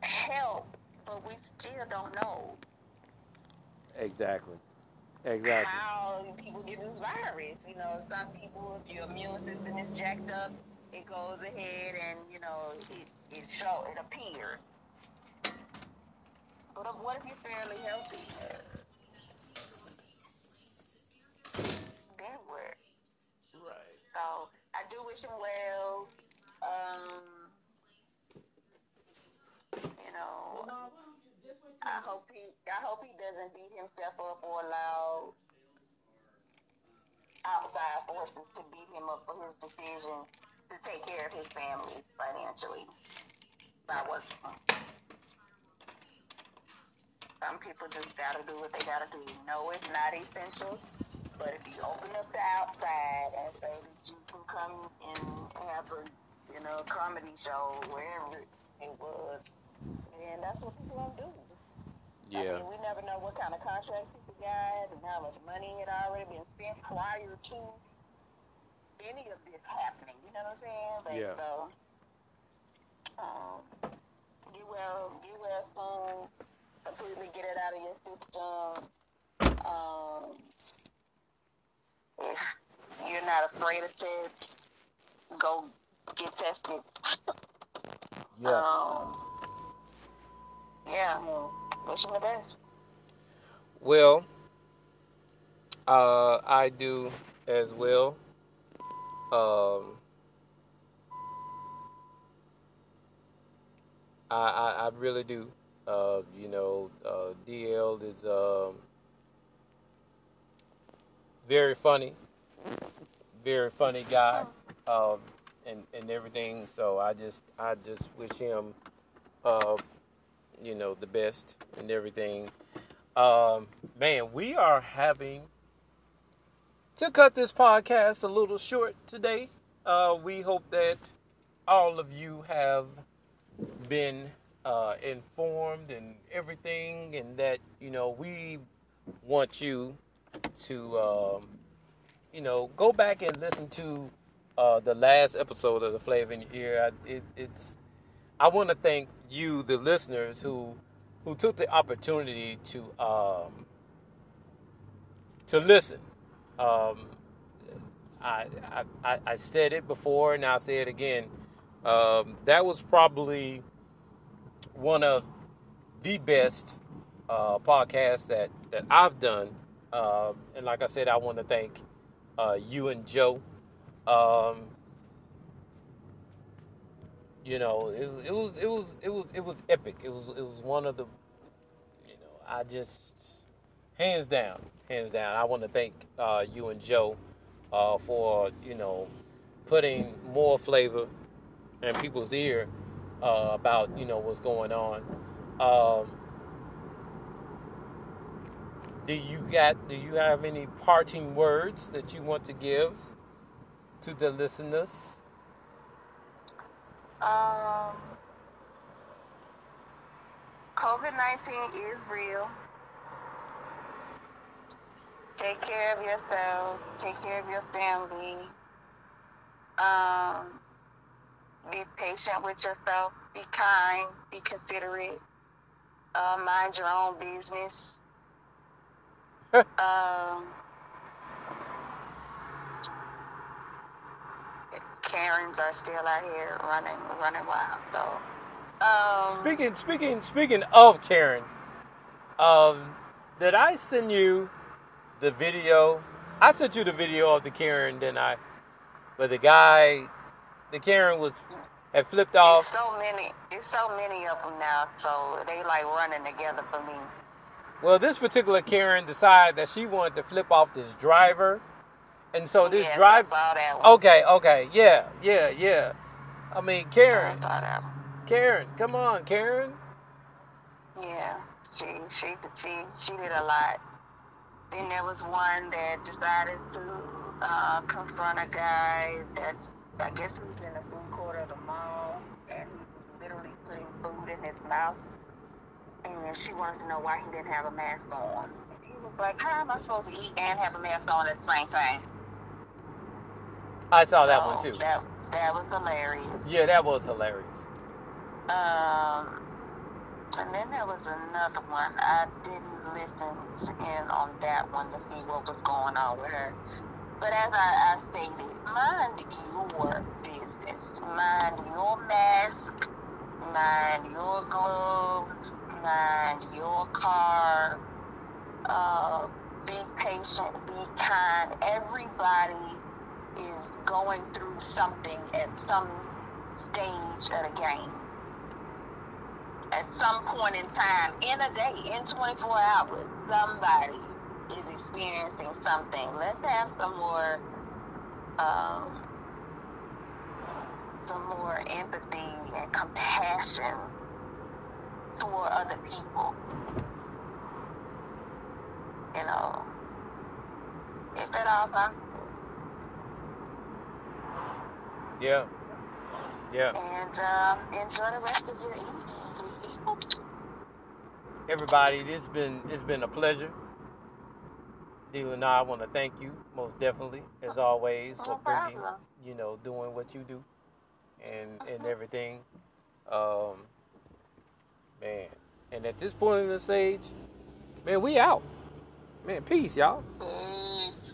help, 0.00 0.76
but 1.06 1.26
we 1.26 1.34
still 1.58 1.72
don't 1.88 2.14
know. 2.16 2.56
Exactly. 3.98 4.56
Exactly. 5.24 5.66
How 5.66 6.24
people 6.42 6.62
get 6.62 6.80
this 6.80 6.98
virus. 6.98 7.58
You 7.68 7.76
know, 7.76 8.00
some 8.08 8.28
people, 8.40 8.80
if 8.84 8.94
your 8.94 9.04
immune 9.04 9.38
system 9.38 9.78
is 9.78 9.90
jacked 9.96 10.30
up, 10.30 10.52
it 10.92 11.06
goes 11.06 11.38
ahead 11.40 11.94
and, 11.94 12.18
you 12.32 12.40
know, 12.40 12.72
it, 12.90 13.10
it 13.30 13.44
show 13.48 13.86
it 13.92 13.98
appears. 14.00 14.60
But 16.74 17.04
what 17.04 17.18
if 17.18 17.26
you're 17.26 17.36
fairly 17.36 17.76
healthy? 17.86 18.18
Wish 25.10 25.24
him 25.24 25.34
well. 25.42 26.06
Um, 26.62 27.50
you 29.82 30.12
know, 30.14 30.66
I 31.82 31.98
hope 32.02 32.30
he 32.32 32.54
I 32.70 32.78
hope 32.84 33.02
he 33.02 33.10
doesn't 33.18 33.50
beat 33.54 33.74
himself 33.74 34.14
up 34.20 34.38
or 34.42 34.62
allow 34.62 35.34
outside 37.44 38.06
forces 38.06 38.46
to 38.54 38.62
beat 38.70 38.86
him 38.94 39.08
up 39.10 39.26
for 39.26 39.34
his 39.42 39.54
decision 39.58 40.22
to 40.70 40.76
take 40.86 41.02
care 41.04 41.26
of 41.26 41.34
his 41.34 41.46
family 41.48 41.98
financially 42.14 42.86
by 43.88 43.98
working. 44.06 44.38
Some 47.40 47.58
people 47.58 47.88
just 47.90 48.14
gotta 48.16 48.44
do 48.46 48.54
what 48.60 48.72
they 48.72 48.84
gotta 48.84 49.08
do. 49.10 49.24
No, 49.48 49.70
it's 49.70 49.88
not 49.88 50.14
essential, 50.14 50.78
but 51.40 51.56
if 51.56 51.64
you 51.72 51.80
open 51.80 52.12
up 52.20 52.28
the 52.36 52.44
outside 52.60 53.32
and 53.32 53.48
say 53.56 53.72
that 53.72 53.96
you 54.04 54.20
can 54.28 54.44
come 54.44 54.92
and 55.08 55.24
have 55.72 55.88
a 55.96 56.04
you 56.52 56.60
know 56.60 56.76
comedy 56.84 57.32
show 57.40 57.80
wherever 57.88 58.44
it 58.84 58.92
was, 59.00 59.40
and 60.20 60.42
that's 60.44 60.60
what 60.60 60.76
people 60.76 61.16
gonna 61.16 61.16
do. 61.16 61.40
Yeah. 62.28 62.60
I 62.60 62.62
mean, 62.62 62.68
we 62.68 62.76
never 62.84 63.00
know 63.02 63.18
what 63.18 63.34
kind 63.40 63.56
of 63.56 63.60
contracts 63.64 64.12
people 64.12 64.36
got 64.38 64.92
and 64.92 65.00
how 65.02 65.24
much 65.24 65.34
money 65.48 65.80
had 65.80 65.88
already 65.88 66.28
been 66.30 66.46
spent 66.54 66.76
prior 66.84 67.26
to 67.26 67.58
any 69.02 69.26
of 69.32 69.40
this 69.48 69.64
happening. 69.64 70.14
You 70.22 70.30
know 70.36 70.44
what 70.46 70.54
I'm 70.54 70.62
saying? 70.62 70.96
Like, 71.08 71.18
yeah. 71.18 71.34
So, 71.34 71.48
um, 73.18 73.58
get 74.52 74.62
well, 74.68 75.18
get 75.24 75.40
well 75.40 75.64
soon. 75.74 76.46
Completely 76.84 77.32
get 77.34 77.44
it 77.48 77.58
out 77.58 77.74
of 77.74 77.80
your 77.82 77.96
system. 78.04 78.86
Um, 79.66 80.38
if 82.22 82.42
you're 83.08 83.24
not 83.24 83.52
afraid 83.52 83.82
of 83.82 83.94
tests, 83.94 84.56
go 85.38 85.64
get 86.16 86.36
tested. 86.36 86.80
yeah. 88.42 88.50
Um, 88.50 89.16
yeah. 90.88 91.18
Wish 91.88 92.04
him 92.04 92.12
the 92.12 92.20
best. 92.20 92.56
Well, 93.80 94.24
uh, 95.86 96.38
I 96.46 96.68
do 96.68 97.10
as 97.46 97.72
well. 97.72 98.16
Um, 99.32 99.96
I, 104.30 104.36
I, 104.36 104.86
I 104.86 104.90
really 104.96 105.24
do. 105.24 105.50
Uh, 105.86 106.22
you 106.38 106.48
know, 106.48 106.90
uh, 107.04 107.34
DL 107.48 108.02
is 108.02 108.24
um, 108.24 108.74
very 111.50 111.74
funny, 111.74 112.12
very 113.44 113.70
funny 113.70 114.06
guy, 114.08 114.44
um, 114.86 115.18
and 115.66 115.82
and 115.92 116.08
everything. 116.08 116.68
So 116.68 117.00
I 117.00 117.12
just 117.12 117.42
I 117.58 117.74
just 117.84 118.08
wish 118.16 118.30
him 118.34 118.72
uh, 119.44 119.76
you 120.62 120.76
know, 120.76 120.94
the 120.94 121.08
best 121.08 121.56
and 121.76 121.90
everything. 121.90 122.50
Um, 123.16 123.66
man, 123.98 124.32
we 124.32 124.54
are 124.54 124.80
having 124.80 125.42
to 126.98 127.10
cut 127.10 127.34
this 127.34 127.52
podcast 127.52 128.22
a 128.22 128.28
little 128.28 128.58
short 128.58 128.94
today. 129.08 129.48
Uh, 129.84 130.16
we 130.22 130.42
hope 130.42 130.62
that 130.70 130.98
all 131.66 131.98
of 131.98 132.12
you 132.12 132.44
have 132.46 132.86
been 133.88 134.30
uh, 134.64 134.94
informed 135.02 135.90
and 135.90 136.14
everything, 136.30 137.16
and 137.16 137.36
that 137.38 137.58
you 137.80 137.90
know 137.90 138.10
we 138.10 138.60
want 139.26 139.60
you 139.60 139.96
to 140.64 140.98
um, 140.98 141.48
you 142.32 142.40
know 142.40 142.70
go 142.76 142.92
back 142.92 143.22
and 143.22 143.36
listen 143.40 143.68
to 143.68 144.10
uh, 144.58 144.80
the 144.80 144.94
last 144.94 145.36
episode 145.36 145.82
of 145.82 145.92
the 145.92 145.98
Flavor 145.98 146.32
in 146.32 146.42
Your 146.42 146.62
Ear. 146.62 146.90
It, 147.06 147.22
it's 147.36 147.76
I 148.38 148.48
want 148.48 148.70
to 148.70 148.74
thank 148.74 149.08
you, 149.28 149.62
the 149.62 149.76
listeners, 149.76 150.40
who 150.40 150.74
who 151.24 151.34
took 151.34 151.56
the 151.56 151.70
opportunity 151.70 152.58
to 152.64 152.84
um, 152.98 153.66
to 155.48 155.58
listen. 155.58 155.98
Um, 156.58 157.06
I, 158.22 158.46
I 159.04 159.18
I 159.26 159.36
said 159.36 159.72
it 159.72 159.86
before, 159.88 160.34
and 160.34 160.44
I'll 160.44 160.58
say 160.58 160.78
it 160.78 160.88
again. 160.88 161.24
Um, 161.84 162.36
that 162.44 162.64
was 162.64 162.80
probably 162.82 163.62
one 164.74 165.02
of 165.02 165.24
the 166.02 166.18
best 166.18 166.74
uh, 167.28 167.58
podcasts 167.58 168.26
that 168.28 168.50
that 168.70 168.84
I've 168.90 169.18
done. 169.20 169.54
Uh, 169.92 170.32
and 170.56 170.64
like 170.64 170.82
I 170.82 170.86
said, 170.86 171.08
I 171.08 171.16
want 171.16 171.38
to 171.38 171.44
thank 171.44 171.80
uh, 172.38 172.58
you 172.68 172.88
and 172.88 173.06
Joe. 173.06 173.40
Um, 174.06 174.68
you 177.44 177.58
know, 177.58 177.88
it, 177.88 178.26
it 178.28 178.32
was 178.34 178.56
it 178.56 178.68
was 178.70 178.96
it 179.02 179.08
was 179.08 179.26
it 179.34 179.44
was 179.44 179.62
epic. 179.68 179.96
It 180.02 180.10
was 180.10 180.28
it 180.28 180.42
was 180.42 180.60
one 180.62 180.86
of 180.86 180.96
the, 180.96 181.04
you 182.06 182.14
know, 182.14 182.40
I 182.46 182.64
just 182.64 183.12
hands 183.98 184.26
down, 184.26 184.60
hands 184.88 185.10
down. 185.10 185.36
I 185.36 185.44
want 185.44 185.62
to 185.62 185.68
thank 185.68 185.94
uh, 186.18 186.44
you 186.54 186.68
and 186.68 186.80
Joe 186.80 187.16
uh, 187.72 187.98
for 187.98 188.50
you 188.64 188.74
know 188.74 189.08
putting 189.66 190.14
more 190.32 190.58
flavor 190.58 191.06
in 191.82 191.94
people's 191.96 192.32
ear 192.32 192.68
uh, 193.22 193.50
about 193.52 193.96
you 193.98 194.04
know 194.04 194.18
what's 194.18 194.38
going 194.40 194.72
on. 194.72 195.02
Um, 195.60 196.10
do 199.10 199.16
you 199.16 199.40
got? 199.50 199.88
Do 199.88 199.96
you 199.96 200.14
have 200.14 200.44
any 200.44 200.68
parting 200.82 201.34
words 201.34 201.88
that 201.88 202.14
you 202.14 202.22
want 202.22 202.44
to 202.44 202.52
give 202.52 202.92
to 204.02 204.14
the 204.14 204.30
listeners? 204.30 205.16
Um, 207.20 207.96
COVID 210.76 211.16
19 211.16 211.82
is 211.92 212.00
real. 212.08 212.48
Take 215.36 215.60
care 215.60 215.98
of 215.98 216.04
yourselves, 216.04 216.80
take 217.00 217.20
care 217.20 217.40
of 217.40 217.48
your 217.48 217.64
family. 217.72 218.36
Um, 219.78 220.60
be 221.72 221.82
patient 221.96 222.44
with 222.44 222.62
yourself, 222.62 223.12
be 223.34 223.40
kind, 223.50 224.06
be 224.30 224.38
considerate, 224.44 225.18
uh, 226.14 226.38
mind 226.44 226.78
your 226.78 226.86
own 226.86 227.18
business. 227.18 227.98
Um, 229.54 230.44
Karens 235.02 235.58
are 235.58 235.72
still 235.72 235.94
out 236.06 236.22
here 236.22 236.58
running, 236.62 236.96
running 237.20 237.46
wild. 237.46 237.80
So, 237.92 238.08
um, 238.84 239.34
Speaking 239.40 239.74
speaking 239.74 240.20
speaking 240.20 240.62
of 240.72 241.02
Karen, 241.02 241.42
um, 242.38 242.94
did 243.40 243.54
I 243.54 243.76
send 243.76 244.12
you 244.12 244.48
the 245.20 245.30
video? 245.32 246.02
I 246.40 246.52
sent 246.52 246.76
you 246.76 246.84
the 246.84 246.92
video 246.92 247.34
of 247.34 247.42
the 247.42 247.50
Karen, 247.50 247.98
didn't 247.98 248.18
I? 248.18 248.36
But 249.18 249.30
the 249.30 249.38
guy, 249.38 250.04
the 250.72 250.78
Karen 250.78 251.18
was 251.18 251.42
had 251.92 252.06
flipped 252.06 252.30
it's 252.30 252.38
off. 252.38 252.72
so 252.72 252.96
many, 252.98 253.32
it's 253.50 253.68
so 253.70 253.94
many 253.96 254.26
of 254.28 254.40
them 254.42 254.58
now. 254.58 254.88
So 254.96 255.42
they 255.46 255.62
like 255.64 255.84
running 255.84 256.24
together 256.24 256.62
for 256.70 256.80
me. 256.86 256.94
Well, 257.82 257.98
this 257.98 258.18
particular 258.18 258.60
Karen 258.62 259.06
decided 259.06 259.56
that 259.56 259.68
she 259.68 259.86
wanted 259.86 260.16
to 260.16 260.22
flip 260.22 260.50
off 260.52 260.74
this 260.74 260.94
driver, 260.94 261.60
and 262.34 262.48
so 262.48 262.68
this 262.68 262.84
yes, 262.84 262.96
driver. 262.96 263.28
I 263.28 263.30
saw 263.30 263.54
that 263.54 263.78
one. 263.78 263.86
Okay, 263.94 264.22
okay, 264.24 264.68
yeah, 264.72 265.08
yeah, 265.22 265.48
yeah. 265.50 265.92
I 266.54 266.60
mean, 266.60 266.86
I 266.86 266.90
Karen, 266.94 267.36
saw 267.36 267.60
that 267.60 267.82
one. 267.82 267.92
Karen, 268.26 268.68
come 268.76 268.94
on, 268.94 269.24
Karen. 269.24 269.72
Yeah, 271.00 271.36
she 271.76 271.86
she 272.10 272.34
she 272.56 272.68
she 272.98 273.12
did 273.16 273.32
a 273.32 273.44
lot. 273.44 273.80
Then 274.70 274.88
there 274.88 275.04
was 275.04 275.22
one 275.22 275.70
that 275.70 276.04
decided 276.04 276.58
to 276.74 276.82
uh, 277.42 277.80
confront 277.82 278.38
a 278.38 278.46
guy 278.50 279.18
that's 279.34 279.66
I 279.98 280.10
guess 280.10 280.38
he 280.38 280.44
was 280.44 280.58
in 280.58 280.74
the 280.74 280.82
food 280.90 281.10
court 281.12 281.36
of 281.36 281.48
the 281.48 281.56
mall 281.66 282.20
and 282.50 282.68
literally 283.20 283.50
putting 283.68 283.86
food 284.02 284.28
in 284.30 284.44
his 284.44 284.56
mouth. 284.68 284.96
And 286.04 286.36
she 286.36 286.52
wanted 286.54 286.80
to 286.80 286.88
know 286.88 287.00
why 287.00 287.20
he 287.24 287.30
didn't 287.32 287.52
have 287.52 287.66
a 287.66 287.76
mask 287.76 288.04
on. 288.12 288.50
And 288.70 288.78
he 288.84 288.94
was 289.02 289.12
like, 289.18 289.40
"How 289.40 289.60
am 289.60 289.70
I 289.70 289.78
supposed 289.78 290.08
to 290.08 290.12
eat 290.14 290.32
and 290.36 290.58
have 290.58 290.74
a 290.74 290.80
mask 290.80 291.12
on 291.12 291.28
at 291.28 291.38
the 291.38 291.46
same 291.46 291.68
time?" 291.68 292.02
I 293.92 294.04
saw 294.04 294.26
that 294.26 294.42
So 294.42 294.46
one 294.46 294.62
too. 294.62 294.78
That 294.78 295.02
that 295.32 295.54
was 295.54 295.66
hilarious. 295.68 296.44
Yeah, 296.48 296.66
that 296.66 296.84
was 296.84 297.06
hilarious. 297.06 297.66
Um, 298.48 299.42
and 300.38 300.54
then 300.54 300.70
there 300.70 300.86
was 300.86 301.00
another 301.06 301.60
one. 301.70 301.92
I 301.98 302.26
didn't 302.44 302.94
listen 302.94 303.76
in 303.80 304.10
on 304.10 304.30
that 304.40 304.72
one 304.72 304.90
to 304.92 305.00
see 305.00 305.22
what 305.26 305.46
was 305.48 305.60
going 305.62 305.96
on 305.96 306.18
with 306.18 306.30
her. 306.30 306.54
But 307.20 307.30
as 307.32 307.52
I, 307.52 307.94
I 307.94 307.98
stated, 308.10 308.54
mind 308.64 309.24
your 309.54 310.02
business. 310.22 311.00
Mind 311.02 311.60
your 311.66 311.98
mask. 312.08 312.88
Mind 313.52 314.12
your 314.12 314.44
gloves. 314.50 315.52
Mind 315.82 316.44
your 316.54 316.86
car. 316.92 317.78
Uh, 318.66 319.26
be 319.66 319.74
patient. 319.96 320.54
Be 320.66 320.72
kind. 320.98 321.54
Everybody 321.62 322.76
is 323.38 323.64
going 323.86 324.22
through 324.34 324.56
something 324.74 325.18
at 325.34 325.48
some 325.66 325.88
stage 326.72 327.30
of 327.32 327.54
the 327.54 327.60
game 327.60 327.90
at 329.72 329.86
some 329.98 330.24
point 330.24 330.56
in 330.56 330.66
time 330.70 331.12
in 331.22 331.40
a 331.40 331.54
day, 331.54 331.96
in 331.96 332.04
24 332.04 332.58
hours, 332.58 333.06
somebody 333.28 333.98
is 334.58 334.68
experiencing 334.68 335.48
something. 335.62 336.08
Let's 336.18 336.42
have 336.42 336.70
some 336.76 336.96
more, 336.96 337.38
um, 338.38 339.02
some 341.06 341.24
more 341.28 341.62
empathy 341.68 342.30
and 342.56 342.72
compassion 342.72 343.74
for 345.18 345.52
other 345.52 345.76
people. 345.84 346.34
You 349.16 349.24
know, 349.26 349.62
if 351.16 351.34
at 351.34 351.46
all 351.46 351.68
possible. 351.68 352.26
Yeah, 355.20 355.44
yeah. 356.54 356.70
And 356.70 357.18
um, 357.20 357.58
enjoy 357.72 358.10
the 358.14 358.24
rest 358.24 358.44
of 358.48 358.60
your 358.60 358.74
evening. 358.74 360.06
Everybody, 361.48 361.98
it's 361.98 362.28
been 362.28 362.62
it's 362.70 362.82
been 362.82 363.02
a 363.02 363.08
pleasure. 363.08 363.50
Dealing 365.12 365.40
now, 365.40 365.58
I 365.58 365.62
want 365.62 365.80
to 365.80 365.88
thank 365.88 366.12
you 366.20 366.30
most 366.56 366.78
definitely, 366.78 367.22
as 367.42 367.58
always, 367.58 368.14
No 368.18 368.24
for 368.24 368.40
bringing, 368.44 368.78
problem. 368.78 369.00
you 369.26 369.34
know, 369.34 369.58
doing 369.64 369.94
what 369.94 370.14
you 370.14 370.20
do, 370.28 370.44
and 371.24 371.50
and 371.68 371.84
everything. 371.86 372.40
Um, 373.10 373.66
man. 375.00 375.26
And 375.72 375.86
at 375.86 375.98
this 375.98 376.12
point 376.12 376.42
in 376.44 376.48
this 376.48 376.68
age, 376.70 377.02
man, 377.84 378.00
we 378.00 378.18
out. 378.18 378.42
Man, 379.26 379.42
peace, 379.42 379.76
y'all. 379.76 380.02
Peace. 380.20 381.09